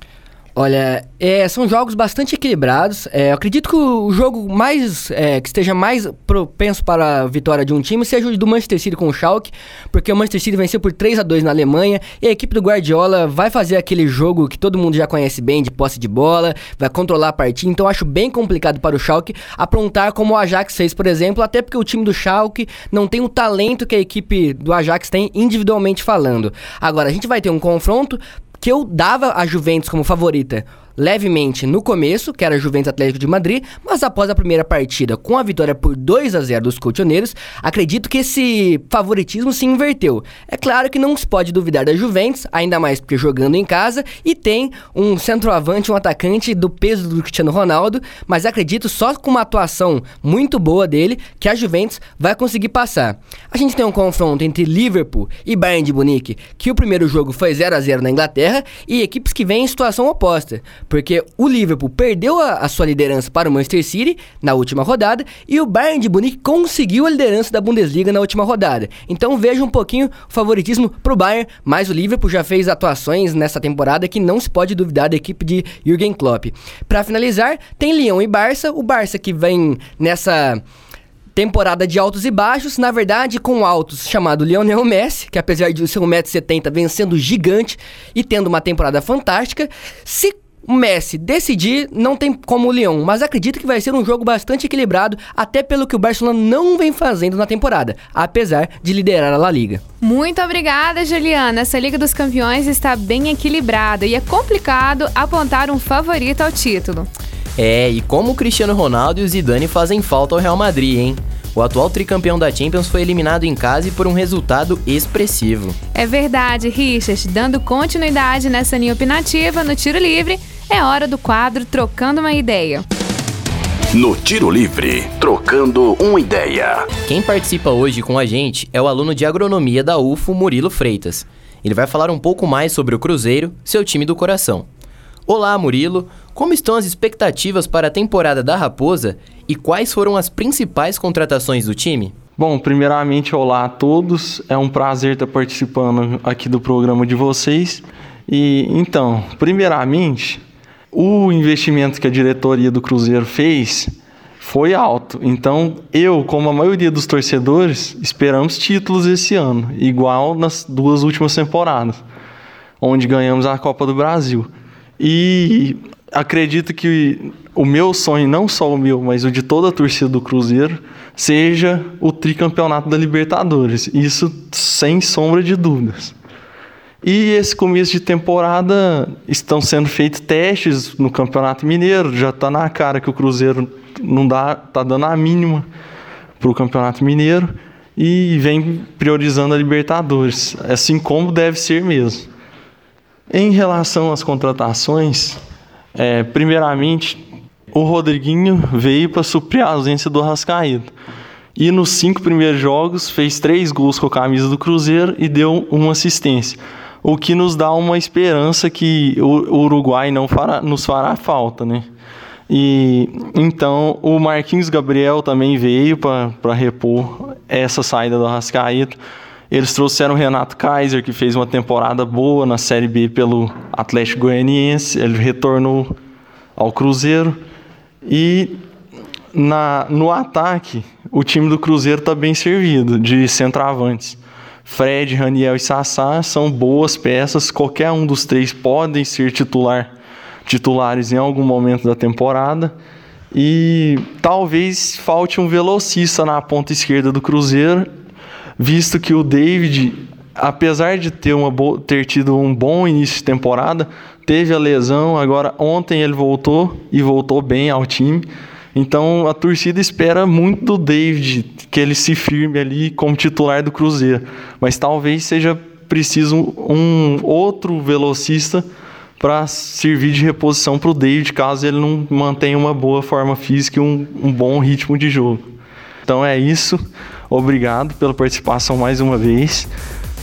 Olha, 0.55 1.03
é, 1.19 1.47
são 1.47 1.67
jogos 1.67 1.95
bastante 1.95 2.35
equilibrados. 2.35 3.07
É, 3.11 3.31
eu 3.31 3.33
acredito 3.33 3.67
que 3.67 3.75
o 3.75 4.11
jogo 4.11 4.47
mais 4.53 5.09
é, 5.09 5.41
que 5.41 5.49
esteja 5.49 5.73
mais 5.73 6.07
propenso 6.27 6.83
para 6.83 7.21
a 7.21 7.27
vitória 7.27 7.65
de 7.65 7.73
um 7.73 7.81
time 7.81 8.05
seja 8.05 8.27
o 8.27 8.37
do 8.37 8.45
Manchester 8.45 8.79
City 8.79 8.95
com 8.95 9.07
o 9.07 9.13
Schalke, 9.13 9.51
porque 9.91 10.11
o 10.11 10.15
Manchester 10.15 10.41
City 10.41 10.55
venceu 10.55 10.79
por 10.79 10.93
3 10.93 11.17
a 11.17 11.23
2 11.23 11.43
na 11.43 11.49
Alemanha 11.49 11.99
e 12.21 12.27
a 12.27 12.31
equipe 12.31 12.53
do 12.53 12.61
Guardiola 12.61 13.25
vai 13.25 13.49
fazer 13.49 13.77
aquele 13.77 14.07
jogo 14.07 14.47
que 14.47 14.59
todo 14.59 14.77
mundo 14.77 14.95
já 14.95 15.07
conhece 15.07 15.41
bem 15.41 15.63
de 15.63 15.71
posse 15.71 15.97
de 15.97 16.07
bola, 16.07 16.53
vai 16.77 16.89
controlar 16.89 17.29
a 17.29 17.33
partida. 17.33 17.71
Então 17.71 17.87
acho 17.87 18.05
bem 18.05 18.29
complicado 18.29 18.79
para 18.79 18.95
o 18.95 18.99
Schalke 18.99 19.33
aprontar 19.57 20.13
como 20.13 20.35
o 20.35 20.37
Ajax 20.37 20.77
fez, 20.77 20.93
por 20.93 21.07
exemplo, 21.07 21.41
até 21.41 21.63
porque 21.63 21.77
o 21.77 21.83
time 21.83 22.03
do 22.03 22.13
Schalke 22.13 22.67
não 22.91 23.07
tem 23.07 23.21
o 23.21 23.29
talento 23.29 23.87
que 23.87 23.95
a 23.95 23.99
equipe 23.99 24.53
do 24.53 24.71
Ajax 24.71 25.09
tem 25.09 25.31
individualmente 25.33 26.03
falando. 26.03 26.53
Agora 26.79 27.09
a 27.09 27.11
gente 27.11 27.25
vai 27.25 27.41
ter 27.41 27.49
um 27.49 27.59
confronto 27.59 28.19
que 28.63 28.71
eu 28.71 28.85
dava 28.85 29.33
a 29.35 29.45
Juventus 29.45 29.89
como 29.89 30.05
favorita 30.05 30.65
levemente 30.97 31.65
no 31.65 31.81
começo, 31.81 32.33
que 32.33 32.45
era 32.45 32.57
Juventus 32.57 32.87
Atlético 32.87 33.19
de 33.19 33.27
Madrid, 33.27 33.63
mas 33.83 34.03
após 34.03 34.29
a 34.29 34.35
primeira 34.35 34.63
partida, 34.63 35.17
com 35.17 35.37
a 35.37 35.43
vitória 35.43 35.75
por 35.75 35.95
2 35.95 36.35
a 36.35 36.41
0 36.41 36.63
dos 36.63 36.79
colchoneiros, 36.79 37.35
acredito 37.61 38.09
que 38.09 38.19
esse 38.19 38.79
favoritismo 38.89 39.51
se 39.51 39.65
inverteu. 39.65 40.23
É 40.47 40.57
claro 40.57 40.89
que 40.89 40.99
não 40.99 41.15
se 41.17 41.25
pode 41.25 41.51
duvidar 41.51 41.85
da 41.85 41.95
Juventus, 41.95 42.45
ainda 42.51 42.79
mais 42.79 42.99
porque 42.99 43.17
jogando 43.17 43.55
em 43.55 43.65
casa 43.65 44.03
e 44.23 44.35
tem 44.35 44.71
um 44.95 45.17
centroavante, 45.17 45.91
um 45.91 45.95
atacante 45.95 46.53
do 46.53 46.69
peso 46.69 47.09
do 47.09 47.21
Cristiano 47.21 47.51
Ronaldo, 47.51 48.01
mas 48.27 48.45
acredito 48.45 48.87
só 48.87 49.13
com 49.15 49.31
uma 49.31 49.41
atuação 49.41 50.01
muito 50.21 50.59
boa 50.59 50.87
dele 50.87 51.17
que 51.39 51.49
a 51.49 51.55
Juventus 51.55 51.99
vai 52.17 52.35
conseguir 52.35 52.69
passar. 52.69 53.19
A 53.51 53.57
gente 53.57 53.75
tem 53.75 53.85
um 53.85 53.91
confronto 53.91 54.43
entre 54.43 54.63
Liverpool 54.63 55.29
e 55.45 55.55
Bayern 55.55 55.83
de 55.83 55.93
Munique, 55.93 56.37
que 56.57 56.71
o 56.71 56.75
primeiro 56.75 57.07
jogo 57.07 57.31
foi 57.31 57.53
0 57.53 57.75
a 57.75 57.79
0 57.79 58.01
na 58.01 58.09
Inglaterra 58.09 58.63
e 58.87 59.01
equipes 59.01 59.33
que 59.33 59.45
vêm 59.45 59.63
em 59.63 59.67
situação 59.67 60.07
oposta 60.07 60.61
porque 60.93 61.25
o 61.39 61.47
Liverpool 61.47 61.89
perdeu 61.89 62.39
a, 62.39 62.59
a, 62.59 62.69
sua 62.69 62.85
liderança 62.85 63.31
para 63.31 63.49
o 63.49 63.51
Manchester 63.51 63.83
City 63.83 64.15
na 64.39 64.53
última 64.53 64.83
rodada 64.83 65.25
e 65.47 65.59
o 65.59 65.65
Bayern 65.65 65.99
de 65.99 66.07
Munique 66.07 66.37
conseguiu 66.37 67.07
a 67.07 67.09
liderança 67.09 67.51
da 67.51 67.59
Bundesliga 67.59 68.13
na 68.13 68.19
última 68.19 68.43
rodada. 68.43 68.87
Então 69.09 69.35
veja 69.35 69.63
um 69.63 69.69
pouquinho 69.71 70.05
o 70.05 70.31
favoritismo 70.31 70.91
para 71.01 71.11
o 71.11 71.15
Bayern, 71.15 71.47
mas 71.65 71.89
o 71.89 71.93
Liverpool 71.93 72.29
já 72.29 72.43
fez 72.43 72.67
atuações 72.67 73.33
nessa 73.33 73.59
temporada 73.59 74.07
que 74.07 74.19
não 74.19 74.39
se 74.39 74.47
pode 74.47 74.75
duvidar 74.75 75.09
da 75.09 75.15
equipe 75.15 75.43
de 75.43 75.65
Jürgen 75.83 76.13
Klopp. 76.13 76.53
Para 76.87 77.03
finalizar, 77.03 77.57
tem 77.79 77.91
Lyon 77.91 78.21
e 78.21 78.27
Barça, 78.27 78.71
o 78.71 78.83
Barça 78.83 79.17
que 79.17 79.33
vem 79.33 79.75
nessa 79.97 80.61
temporada 81.33 81.87
de 81.87 81.97
altos 81.97 82.23
e 82.23 82.29
baixos, 82.29 82.77
na 82.77 82.91
verdade 82.91 83.39
com 83.39 83.65
altos 83.65 84.07
chamado 84.07 84.45
Lionel 84.45 84.85
Messi, 84.85 85.31
que 85.31 85.39
apesar 85.39 85.71
de 85.73 85.87
ser 85.87 85.99
1,70m 85.99 86.71
vem 86.71 86.87
sendo 86.87 87.17
gigante 87.17 87.79
e 88.13 88.23
tendo 88.23 88.45
uma 88.45 88.61
temporada 88.61 89.01
fantástica, 89.01 89.67
se 90.05 90.42
o 90.67 90.73
Messi 90.73 91.17
decidir, 91.17 91.89
não 91.91 92.15
tem 92.15 92.33
como 92.33 92.69
o 92.69 92.71
Lyon, 92.71 93.03
mas 93.03 93.21
acredito 93.21 93.59
que 93.59 93.65
vai 93.65 93.81
ser 93.81 93.93
um 93.93 94.05
jogo 94.05 94.23
bastante 94.23 94.65
equilibrado, 94.65 95.17
até 95.35 95.61
pelo 95.61 95.85
que 95.85 95.95
o 95.95 95.99
Barcelona 95.99 96.39
não 96.39 96.77
vem 96.77 96.91
fazendo 96.91 97.37
na 97.37 97.45
temporada, 97.45 97.95
apesar 98.13 98.69
de 98.81 98.93
liderar 98.93 99.33
a 99.33 99.37
La 99.37 99.51
Liga. 99.51 99.81
Muito 99.99 100.41
obrigada, 100.41 101.05
Juliana. 101.05 101.61
Essa 101.61 101.79
Liga 101.79 101.97
dos 101.97 102.13
Campeões 102.13 102.67
está 102.67 102.95
bem 102.95 103.29
equilibrada 103.29 104.05
e 104.05 104.15
é 104.15 104.21
complicado 104.21 105.05
apontar 105.13 105.69
um 105.69 105.79
favorito 105.79 106.41
ao 106.41 106.51
título. 106.51 107.07
É, 107.57 107.89
e 107.89 108.01
como 108.01 108.31
o 108.31 108.35
Cristiano 108.35 108.73
Ronaldo 108.73 109.21
e 109.21 109.23
o 109.23 109.27
Zidane 109.27 109.67
fazem 109.67 110.01
falta 110.01 110.33
ao 110.33 110.41
Real 110.41 110.57
Madrid, 110.57 110.97
hein? 110.97 111.15
O 111.55 111.61
atual 111.61 111.87
tricampeão 111.87 112.39
da 112.39 112.49
Champions 112.49 112.87
foi 112.87 113.03
eliminado 113.03 113.43
em 113.43 113.53
casa 113.53 113.87
e 113.87 113.91
por 113.91 114.07
um 114.07 114.13
resultado 114.13 114.79
expressivo. 114.87 115.73
É 115.93 116.07
verdade, 116.07 116.67
Richard. 116.67 117.27
Dando 117.27 117.59
continuidade 117.59 118.49
nessa 118.49 118.75
linha 118.75 118.93
opinativa 118.93 119.63
no 119.63 119.75
tiro 119.75 119.99
livre, 119.99 120.39
é 120.69 120.83
hora 120.83 121.07
do 121.07 121.17
quadro 121.17 121.65
Trocando 121.65 122.21
uma 122.21 122.33
Ideia. 122.33 122.83
No 123.93 124.15
Tiro 124.15 124.49
Livre, 124.49 125.03
trocando 125.19 125.93
uma 125.93 126.19
ideia. 126.19 126.87
Quem 127.07 127.21
participa 127.21 127.69
hoje 127.69 128.01
com 128.01 128.17
a 128.17 128.25
gente 128.25 128.67
é 128.73 128.81
o 128.81 128.87
aluno 128.87 129.13
de 129.13 129.25
agronomia 129.25 129.83
da 129.83 129.97
UFO, 129.97 130.33
Murilo 130.33 130.69
Freitas. 130.69 131.27
Ele 131.63 131.73
vai 131.73 131.85
falar 131.85 132.09
um 132.09 132.17
pouco 132.17 132.47
mais 132.47 132.71
sobre 132.71 132.95
o 132.95 132.99
Cruzeiro, 132.99 133.53
seu 133.63 133.83
time 133.85 134.03
do 134.03 134.15
coração. 134.15 134.65
Olá, 135.27 135.57
Murilo. 135.57 136.07
Como 136.33 136.53
estão 136.53 136.75
as 136.75 136.85
expectativas 136.85 137.67
para 137.67 137.87
a 137.87 137.91
temporada 137.91 138.41
da 138.41 138.55
Raposa 138.55 139.17
e 139.47 139.55
quais 139.55 139.93
foram 139.93 140.17
as 140.17 140.27
principais 140.27 140.97
contratações 140.97 141.65
do 141.65 141.75
time? 141.75 142.13
Bom, 142.35 142.57
primeiramente, 142.57 143.35
olá 143.35 143.65
a 143.65 143.69
todos. 143.69 144.41
É 144.49 144.57
um 144.57 144.67
prazer 144.67 145.13
estar 145.13 145.27
participando 145.27 146.19
aqui 146.23 146.49
do 146.49 146.59
programa 146.59 147.05
de 147.05 147.13
vocês. 147.13 147.83
E 148.27 148.65
então, 148.71 149.23
primeiramente, 149.37 150.41
o 150.93 151.31
investimento 151.31 151.99
que 151.99 152.07
a 152.07 152.09
diretoria 152.09 152.69
do 152.69 152.81
Cruzeiro 152.81 153.25
fez 153.25 153.89
foi 154.39 154.73
alto. 154.73 155.19
Então, 155.21 155.77
eu, 155.91 156.23
como 156.23 156.49
a 156.49 156.53
maioria 156.53 156.91
dos 156.91 157.07
torcedores, 157.07 157.97
esperamos 158.01 158.57
títulos 158.57 159.05
esse 159.05 159.35
ano, 159.35 159.71
igual 159.77 160.35
nas 160.35 160.65
duas 160.67 161.01
últimas 161.03 161.33
temporadas, 161.33 162.03
onde 162.79 163.07
ganhamos 163.07 163.45
a 163.45 163.57
Copa 163.57 163.85
do 163.85 163.95
Brasil. 163.95 164.45
E 164.99 165.77
acredito 166.11 166.73
que 166.73 167.31
o 167.55 167.65
meu 167.65 167.93
sonho, 167.93 168.27
não 168.27 168.47
só 168.47 168.73
o 168.73 168.77
meu, 168.77 169.01
mas 169.01 169.23
o 169.23 169.31
de 169.31 169.41
toda 169.41 169.69
a 169.69 169.71
torcida 169.71 170.09
do 170.09 170.21
Cruzeiro, 170.21 170.79
seja 171.15 171.83
o 171.99 172.11
tricampeonato 172.11 172.89
da 172.89 172.97
Libertadores. 172.97 173.87
Isso 173.93 174.31
sem 174.51 174.99
sombra 175.01 175.41
de 175.41 175.55
dúvidas. 175.55 176.13
E 177.05 177.31
esse 177.31 177.53
começo 177.53 177.91
de 177.91 177.99
temporada 177.99 179.09
estão 179.27 179.59
sendo 179.59 179.89
feitos 179.89 180.21
testes 180.21 180.97
no 180.97 181.11
Campeonato 181.11 181.65
Mineiro. 181.65 182.15
Já 182.15 182.29
está 182.29 182.49
na 182.49 182.69
cara 182.69 183.01
que 183.01 183.09
o 183.09 183.13
Cruzeiro 183.13 183.69
não 184.01 184.25
dá, 184.25 184.55
tá 184.55 184.83
dando 184.83 185.05
a 185.05 185.17
mínima 185.17 185.65
para 186.39 186.49
o 186.49 186.53
Campeonato 186.53 187.03
Mineiro 187.03 187.49
e 187.97 188.37
vem 188.39 188.85
priorizando 188.97 189.53
a 189.53 189.57
Libertadores, 189.57 190.55
assim 190.61 190.97
como 190.97 191.29
deve 191.29 191.59
ser 191.59 191.83
mesmo. 191.83 192.31
Em 193.31 193.51
relação 193.51 194.13
às 194.13 194.23
contratações, 194.23 195.37
é, 195.93 196.23
primeiramente 196.23 197.17
o 197.73 197.83
Rodriguinho 197.83 198.63
veio 198.71 199.09
para 199.09 199.23
suprir 199.23 199.61
a 199.61 199.71
ausência 199.71 200.09
do 200.09 200.21
Rascaído. 200.21 200.85
E 201.55 201.69
nos 201.69 201.89
cinco 201.89 202.21
primeiros 202.21 202.61
jogos 202.61 203.09
fez 203.09 203.41
três 203.41 203.73
gols 203.73 203.99
com 203.99 204.07
a 204.07 204.11
camisa 204.11 204.47
do 204.47 204.57
Cruzeiro 204.57 205.15
e 205.17 205.27
deu 205.27 205.67
uma 205.69 205.91
assistência 205.91 206.57
o 207.03 207.17
que 207.17 207.35
nos 207.35 207.55
dá 207.55 207.71
uma 207.73 207.97
esperança 207.97 208.69
que 208.69 209.17
o 209.19 209.57
Uruguai 209.57 210.09
não 210.09 210.25
fará, 210.25 210.61
nos 210.61 210.85
fará 210.85 211.17
falta, 211.17 211.65
né? 211.65 211.83
E 212.49 213.09
então 213.35 213.99
o 214.01 214.17
Marquinhos 214.19 214.69
Gabriel 214.69 215.21
também 215.21 215.57
veio 215.57 215.97
para 215.97 216.53
repor 216.53 217.35
essa 217.47 217.83
saída 217.83 218.17
do 218.17 218.25
Arrascaeta. 218.25 218.97
Eles 219.51 219.73
trouxeram 219.73 220.15
o 220.15 220.17
Renato 220.17 220.57
Kaiser, 220.57 221.03
que 221.03 221.11
fez 221.11 221.35
uma 221.35 221.45
temporada 221.45 222.05
boa 222.05 222.45
na 222.45 222.57
Série 222.57 222.87
B 222.87 223.09
pelo 223.09 223.51
Atlético 223.71 224.21
Goianiense. 224.21 224.99
Ele 224.99 225.17
retornou 225.17 225.95
ao 226.55 226.71
Cruzeiro. 226.71 227.37
E 228.01 228.55
na, 229.33 229.85
no 229.89 230.11
ataque, 230.11 230.83
o 231.11 231.23
time 231.23 231.49
do 231.49 231.59
Cruzeiro 231.59 231.99
está 231.99 232.15
bem 232.15 232.33
servido 232.33 232.99
de 232.99 233.27
centroavantes. 233.27 234.17
Fred, 234.63 235.13
Raniel 235.15 235.55
e 235.55 235.59
Sassá 235.59 236.23
são 236.23 236.49
boas 236.49 236.95
peças. 236.95 237.51
Qualquer 237.51 237.91
um 237.91 238.05
dos 238.05 238.25
três 238.25 238.53
podem 238.53 239.03
ser 239.03 239.31
titular, 239.31 239.93
titulares 240.45 241.11
em 241.11 241.17
algum 241.17 241.43
momento 241.43 241.87
da 241.87 241.95
temporada. 241.95 242.73
E 243.35 243.97
talvez 244.21 244.95
falte 244.95 245.41
um 245.41 245.47
velocista 245.47 246.23
na 246.23 246.41
ponta 246.41 246.71
esquerda 246.71 247.11
do 247.11 247.19
Cruzeiro, 247.19 247.87
visto 248.57 248.99
que 248.99 249.13
o 249.13 249.23
David, 249.23 250.07
apesar 250.35 250.97
de 250.97 251.09
ter, 251.09 251.33
uma 251.33 251.51
ter 251.79 252.05
tido 252.05 252.37
um 252.37 252.53
bom 252.53 252.87
início 252.87 253.17
de 253.17 253.23
temporada, 253.23 253.89
teve 254.25 254.53
a 254.53 254.59
lesão. 254.59 255.17
Agora, 255.17 255.53
ontem 255.57 256.01
ele 256.01 256.13
voltou 256.13 256.77
e 256.91 257.01
voltou 257.01 257.41
bem 257.41 257.69
ao 257.69 257.85
time. 257.85 258.21
Então 258.75 259.27
a 259.27 259.33
torcida 259.33 259.79
espera 259.79 260.25
muito 260.25 260.65
do 260.65 260.77
David, 260.77 261.45
que 261.69 261.79
ele 261.79 261.93
se 261.93 262.15
firme 262.15 262.59
ali 262.59 262.89
como 262.89 263.15
titular 263.15 263.61
do 263.61 263.71
Cruzeiro. 263.71 264.23
Mas 264.59 264.77
talvez 264.77 265.25
seja 265.25 265.57
preciso 265.87 266.53
um 266.57 267.19
outro 267.21 267.79
velocista 267.79 268.65
para 269.19 269.47
servir 269.47 270.11
de 270.11 270.25
reposição 270.25 270.77
para 270.77 270.89
o 270.89 270.93
David, 270.93 271.31
caso 271.33 271.65
ele 271.65 271.79
não 271.79 272.05
mantenha 272.09 272.57
uma 272.57 272.73
boa 272.73 273.01
forma 273.01 273.35
física 273.35 273.79
e 273.79 273.81
um, 273.81 274.05
um 274.21 274.31
bom 274.31 274.59
ritmo 274.59 274.97
de 274.97 275.09
jogo. 275.09 275.41
Então 276.03 276.25
é 276.25 276.37
isso. 276.37 276.79
Obrigado 277.29 277.93
pela 277.95 278.13
participação 278.13 278.75
mais 278.75 278.99
uma 278.99 279.17
vez 279.17 279.67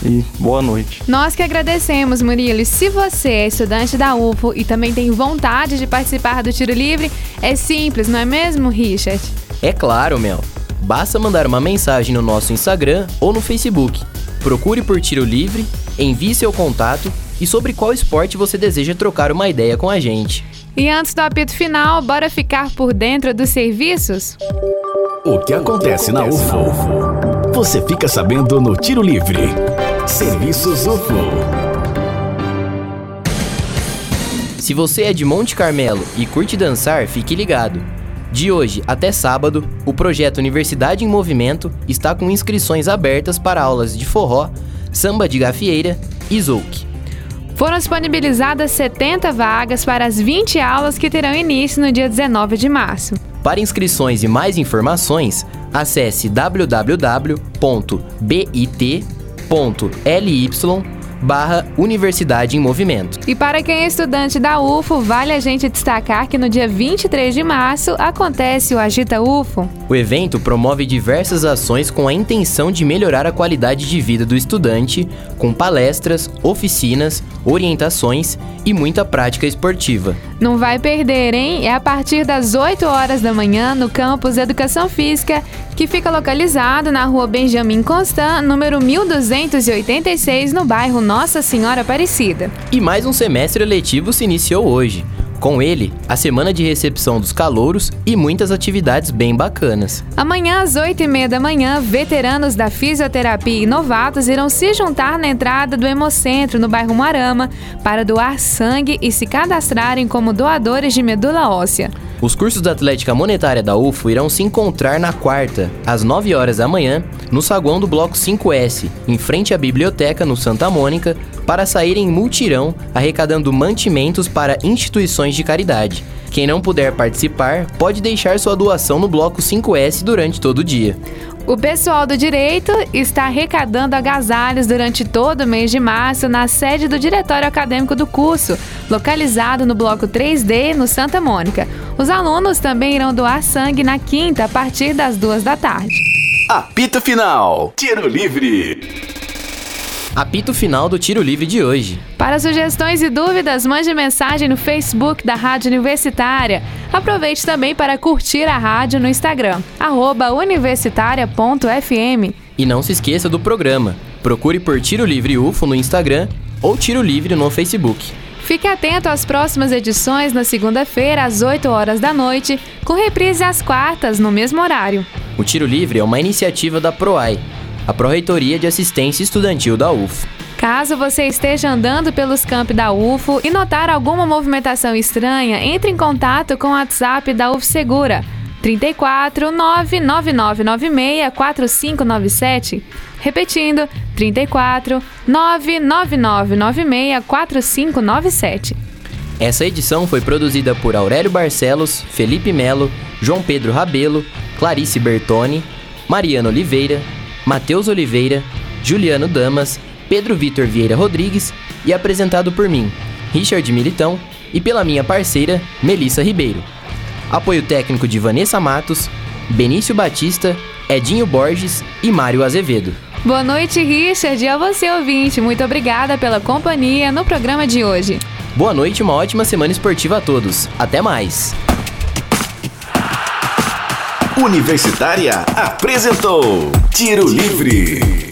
e 0.05 0.25
boa 0.39 0.63
noite. 0.63 1.03
Nós 1.07 1.35
que 1.35 1.43
agradecemos, 1.43 2.23
Murilo. 2.23 2.61
E 2.61 2.65
se 2.65 2.89
você 2.89 3.29
é 3.31 3.47
estudante 3.47 3.97
da 3.97 4.15
UFO 4.15 4.53
e 4.55 4.65
também 4.65 4.93
tem 4.93 5.11
vontade 5.11 5.79
de 5.79 5.87
participar 5.87 6.43
do 6.43 6.53
Tiro 6.53 6.73
Livre, 6.73 7.11
é 7.43 7.55
simples, 7.57 8.09
não 8.09 8.19
é 8.19 8.25
mesmo, 8.25 8.69
Richard? 8.69 9.21
É 9.63 9.73
claro, 9.73 10.19
Mel. 10.19 10.41
Basta 10.83 11.19
mandar 11.19 11.47
uma 11.47 11.61
mensagem 11.61 12.15
no 12.15 12.23
nosso 12.23 12.53
Instagram 12.53 13.07
ou 13.21 13.33
no 13.33 13.41
Facebook. 13.41 14.01
Procure 14.41 14.83
por 14.83 15.01
Tiro 15.01 15.25
Livre, 15.25 15.67
envie 15.99 16.35
seu 16.35 16.53
contato 16.53 17.13
e 17.41 17.47
sobre 17.47 17.73
qual 17.73 17.93
esporte 17.93 18.37
você 18.37 18.57
deseja 18.57 18.95
trocar 18.95 19.31
uma 19.31 19.49
ideia 19.49 19.77
com 19.77 19.91
a 19.91 20.01
gente. 20.01 20.45
E 20.77 20.89
antes 20.89 21.13
do 21.13 21.21
apito 21.21 21.53
final, 21.53 22.01
bora 22.01 22.31
ficar 22.31 22.71
por 22.71 22.95
dentro 22.95 23.35
dos 23.35 23.51
serviços? 23.51 24.37
O 25.25 25.39
que 25.41 25.53
acontece 25.53 26.13
na 26.13 26.25
UFO? 26.25 27.53
Você 27.53 27.83
fica 27.83 28.09
sabendo 28.09 28.61
no 28.61 28.75
Tiro 28.77 29.03
Livre. 29.03 29.51
Serviços 30.11 30.89
UFO. 30.89 31.15
Se 34.59 34.75
você 34.75 35.05
é 35.05 35.13
de 35.13 35.25
Monte 35.25 35.55
Carmelo 35.55 36.03
e 36.19 36.27
curte 36.27 36.57
dançar, 36.57 37.07
fique 37.07 37.37
ligado. 37.37 37.81
De 38.33 38.51
hoje 38.51 38.83
até 38.89 39.13
sábado, 39.13 39.67
o 39.87 39.95
projeto 39.95 40.39
Universidade 40.39 41.05
em 41.05 41.09
Movimento 41.09 41.73
está 41.87 42.13
com 42.13 42.29
inscrições 42.29 42.89
abertas 42.89 43.39
para 43.39 43.63
aulas 43.63 43.97
de 43.97 44.05
forró, 44.05 44.51
samba 44.93 45.29
de 45.29 45.39
gafieira 45.39 45.97
e 46.29 46.43
zouk. 46.43 46.85
Foram 47.55 47.79
disponibilizadas 47.79 48.73
70 48.73 49.31
vagas 49.33 49.85
para 49.85 50.05
as 50.05 50.21
20 50.21 50.59
aulas 50.59 50.99
que 50.99 51.09
terão 51.09 51.35
início 51.35 51.81
no 51.81 51.93
dia 51.93 52.09
19 52.09 52.57
de 52.57 52.69
março. 52.69 53.15
Para 53.45 53.61
inscrições 53.61 54.25
e 54.25 54.29
mais 54.29 54.59
informações, 54.59 55.47
acesse 55.73 56.29
www.bit.ly 59.51 61.01
barra 61.23 61.67
Universidade 61.77 62.57
em 62.57 62.61
Movimento. 62.61 63.19
E 63.29 63.35
para 63.35 63.63
quem 63.63 63.83
é 63.83 63.87
estudante 63.87 64.39
da 64.39 64.61
UFO, 64.61 65.01
vale 65.01 65.33
a 65.33 65.41
gente 65.41 65.69
destacar 65.69 66.27
que 66.27 66.39
no 66.39 66.49
dia 66.49 66.67
23 66.67 67.35
de 67.35 67.43
março 67.43 67.95
acontece 67.99 68.75
o 68.75 68.79
Agita 68.79 69.21
UFO. 69.21 69.69
O 69.89 69.95
evento 69.95 70.41
promove 70.41 70.87
diversas 70.87 71.45
ações 71.45 71.91
com 71.91 72.09
a 72.09 72.13
intenção 72.13 72.73
de 72.73 72.85
melhorar 72.85 73.27
a 73.27 73.33
qualidade 73.33 73.89
de 73.89 74.01
vida 74.01 74.25
do 74.25 74.37
estudante, 74.37 75.07
com 75.37 75.53
palestras, 75.53 76.31
oficinas, 76.43 77.23
orientações 77.45 78.39
e 78.65 78.73
muita 78.73 79.05
prática 79.05 79.47
esportiva. 79.47 80.17
Não 80.41 80.59
vai 80.59 80.79
perder, 80.79 81.35
hein? 81.35 81.67
É 81.67 81.75
a 81.75 81.81
partir 81.81 82.25
das 82.25 82.55
8 82.55 82.85
horas 82.87 83.21
da 83.21 83.33
manhã 83.33 83.75
no 83.75 83.89
campus 83.89 84.37
Educação 84.37 84.89
Física, 84.89 85.43
que 85.77 85.87
fica 85.87 86.11
localizado 86.11 86.93
na 86.93 87.05
rua 87.05 87.27
Benjamin 87.27 87.83
Constant, 87.83 88.43
número 88.45 88.83
1286, 88.83 90.53
no 90.53 90.65
bairro 90.65 91.01
Nossa 91.01 91.43
Senhora 91.43 91.81
Aparecida. 91.81 92.51
E 92.71 92.81
mais 92.81 93.07
um 93.07 93.13
semestre 93.13 93.65
letivo 93.65 94.13
se 94.13 94.25
iniciou 94.25 94.67
hoje. 94.67 95.05
Com 95.41 95.63
ele, 95.63 95.91
a 96.07 96.17
semana 96.17 96.53
de 96.53 96.63
recepção 96.63 97.19
dos 97.19 97.33
calouros 97.33 97.91
e 98.05 98.15
muitas 98.15 98.51
atividades 98.51 99.11
bem 99.11 99.35
bacanas. 99.35 100.05
Amanhã, 100.15 100.61
às 100.61 100.77
8 100.77 101.03
e 101.03 101.09
meia 101.09 101.31
da 101.31 101.41
manhã, 101.41 101.81
veteranos 101.81 102.55
da 102.55 102.69
fisioterapia 102.69 103.63
e 103.63 103.67
novatos 103.67 104.29
irão 104.29 104.51
se 104.51 104.75
juntar 104.75 105.19
na 105.19 105.29
entrada 105.29 105.79
do 105.79 105.87
Hemocentro, 105.87 106.61
no 106.61 106.69
bairro 106.69 106.95
Marama, 106.95 107.49
para 107.83 108.05
doar 108.05 108.39
sangue 108.39 108.99
e 109.01 109.11
se 109.11 109.25
cadastrarem 109.25 110.07
como 110.07 110.35
doadores 110.35 110.93
de 110.93 111.03
medula 111.03 111.49
óssea. 111.49 111.91
Os 112.23 112.35
cursos 112.35 112.61
da 112.61 112.73
Atlética 112.73 113.15
Monetária 113.15 113.63
da 113.63 113.79
UFO 113.79 114.11
irão 114.11 114.29
se 114.29 114.43
encontrar 114.43 115.01
na 115.01 115.11
quarta, 115.11 115.71
às 115.87 116.05
9 116.05 116.35
horas 116.35 116.59
da 116.59 116.69
manhã, 116.69 117.03
no 117.33 117.41
saguão 117.41 117.81
do 117.81 117.87
Bloco 117.87 118.15
5S, 118.15 118.91
em 119.09 119.17
frente 119.17 119.55
à 119.55 119.59
biblioteca 119.59 120.27
no 120.27 120.37
Santa 120.37 120.69
Mônica, 120.69 121.17
para 121.47 121.65
saírem 121.65 122.05
em 122.05 122.11
multirão 122.11 122.75
arrecadando 122.95 123.51
mantimentos 123.51 124.29
para 124.29 124.59
instituições 124.63 125.35
de 125.35 125.43
caridade. 125.43 126.05
Quem 126.31 126.47
não 126.47 126.61
puder 126.61 126.93
participar 126.93 127.67
pode 127.79 128.03
deixar 128.03 128.39
sua 128.39 128.55
doação 128.55 129.01
no 129.01 129.09
Bloco 129.09 129.41
5S 129.41 130.05
durante 130.05 130.41
todo 130.41 130.59
o 130.59 130.65
dia. 130.65 130.97
O 131.47 131.57
pessoal 131.57 132.07
do 132.07 132.17
direito 132.17 132.73
está 132.93 133.25
arrecadando 133.25 133.97
agasalhos 133.97 134.67
durante 134.67 135.05
todo 135.05 135.43
o 135.43 135.47
mês 135.47 135.71
de 135.71 135.81
março 135.81 136.29
na 136.29 136.47
sede 136.47 136.87
do 136.87 136.99
Diretório 136.99 137.49
Acadêmico 137.49 137.97
do 137.97 138.07
curso, 138.07 138.57
localizado 138.89 139.67
no 139.67 139.75
bloco 139.75 140.07
3D, 140.07 140.75
no 140.75 140.87
Santa 140.87 141.21
Mônica. 141.21 141.67
Os 141.99 142.09
alunos 142.09 142.59
também 142.59 142.95
irão 142.95 143.13
doar 143.13 143.43
sangue 143.43 143.83
na 143.83 143.99
quinta, 143.99 144.45
a 144.45 144.49
partir 144.49 144.95
das 144.95 145.17
duas 145.17 145.43
da 145.43 145.57
tarde. 145.57 145.95
Apito 146.49 147.01
Final. 147.01 147.73
Tiro 147.77 148.07
Livre. 148.07 149.11
Apito 150.15 150.53
final 150.53 150.89
do 150.89 150.99
Tiro 150.99 151.23
Livre 151.23 151.47
de 151.47 151.63
hoje. 151.63 152.01
Para 152.19 152.41
sugestões 152.41 153.01
e 153.01 153.09
dúvidas, 153.09 153.65
mande 153.65 153.95
mensagem 153.95 154.49
no 154.49 154.57
Facebook 154.57 155.25
da 155.25 155.37
Rádio 155.37 155.69
Universitária. 155.69 156.63
Aproveite 156.93 157.47
também 157.47 157.75
para 157.75 157.97
curtir 157.97 158.45
a 158.45 158.59
rádio 158.59 158.99
no 158.99 159.09
Instagram, 159.09 159.61
universitária.fm. 160.37 162.35
E 162.59 162.67
não 162.67 162.83
se 162.83 162.93
esqueça 162.93 163.29
do 163.29 163.39
programa. 163.39 163.97
Procure 164.23 164.59
por 164.59 164.81
Tiro 164.81 165.05
Livre 165.05 165.39
UFO 165.39 165.67
no 165.67 165.75
Instagram 165.75 166.29
ou 166.61 166.77
Tiro 166.77 167.01
Livre 167.01 167.35
no 167.35 167.49
Facebook. 167.49 168.13
Fique 168.43 168.67
atento 168.67 169.09
às 169.09 169.25
próximas 169.25 169.71
edições 169.71 170.33
na 170.33 170.43
segunda-feira, 170.43 171.25
às 171.25 171.41
8 171.41 171.69
horas 171.69 172.01
da 172.01 172.13
noite, 172.13 172.59
com 172.85 172.95
reprise 172.95 173.45
às 173.45 173.63
quartas, 173.63 174.19
no 174.19 174.33
mesmo 174.33 174.61
horário. 174.61 175.07
O 175.39 175.45
Tiro 175.45 175.67
Livre 175.67 176.01
é 176.01 176.05
uma 176.05 176.19
iniciativa 176.19 176.81
da 176.81 176.91
PROAI, 176.91 177.39
a 177.87 177.95
Pró-Reitoria 177.95 178.59
de 178.59 178.67
Assistência 178.67 179.23
Estudantil 179.23 179.77
da 179.77 179.93
UFO. 179.93 180.27
Caso 180.61 180.95
você 180.95 181.27
esteja 181.27 181.71
andando 181.71 182.13
pelos 182.13 182.45
campos 182.45 182.77
da 182.77 182.93
UFO 182.93 183.41
e 183.43 183.49
notar 183.51 183.89
alguma 183.89 184.27
movimentação 184.27 184.95
estranha, 184.95 185.65
entre 185.65 185.91
em 185.91 185.97
contato 185.97 186.59
com 186.59 186.67
o 186.67 186.73
WhatsApp 186.73 187.33
da 187.33 187.51
UFO 187.51 187.65
Segura 187.65 188.23
34 188.61 189.51
99996 189.53 191.33
4597. 191.35 192.85
Repetindo, 193.21 193.89
34 194.15 195.03
99996 195.27 197.25
4597. 197.27 198.77
Essa 199.41 199.65
edição 199.65 200.07
foi 200.07 200.21
produzida 200.21 200.75
por 200.75 200.95
Aurélio 200.95 201.31
Barcelos, 201.31 202.03
Felipe 202.11 202.53
Melo, 202.53 202.91
João 203.23 203.43
Pedro 203.43 203.73
Rabelo, 203.73 204.23
Clarice 204.59 205.01
Bertoni, 205.01 205.65
Mariana 206.07 206.51
Oliveira, 206.51 207.01
Matheus 207.47 207.89
Oliveira, 207.89 208.43
Juliano 208.85 209.27
Damas, 209.27 209.81
Pedro 210.11 210.35
Vitor 210.35 210.67
Vieira 210.67 210.97
Rodrigues 210.97 211.55
e 211.87 211.95
apresentado 211.95 212.51
por 212.51 212.69
mim, 212.69 212.91
Richard 213.33 213.73
Militão, 213.73 214.19
e 214.53 214.61
pela 214.61 214.83
minha 214.83 215.05
parceira, 215.05 215.63
Melissa 215.81 216.21
Ribeiro. 216.21 216.61
Apoio 217.31 217.63
técnico 217.63 218.09
de 218.09 218.19
Vanessa 218.19 218.59
Matos, 218.59 219.09
Benício 219.51 219.95
Batista, 219.95 220.57
Edinho 220.89 221.25
Borges 221.25 221.85
e 222.03 222.11
Mário 222.11 222.43
Azevedo. 222.43 222.93
Boa 223.25 223.45
noite, 223.45 223.81
Richard, 223.81 224.45
e 224.45 224.49
a 224.49 224.59
você, 224.59 224.91
ouvinte. 224.91 225.41
Muito 225.41 225.63
obrigada 225.63 226.19
pela 226.19 226.41
companhia 226.41 227.13
no 227.13 227.25
programa 227.25 227.65
de 227.65 227.85
hoje. 227.85 228.19
Boa 228.57 228.75
noite 228.75 229.05
uma 229.05 229.13
ótima 229.13 229.45
semana 229.45 229.71
esportiva 229.71 230.17
a 230.17 230.21
todos. 230.21 230.69
Até 230.77 231.01
mais! 231.01 231.55
Universitária 234.37 235.45
apresentou 235.55 236.73
Tiro 236.93 237.29
Livre. 237.29 238.30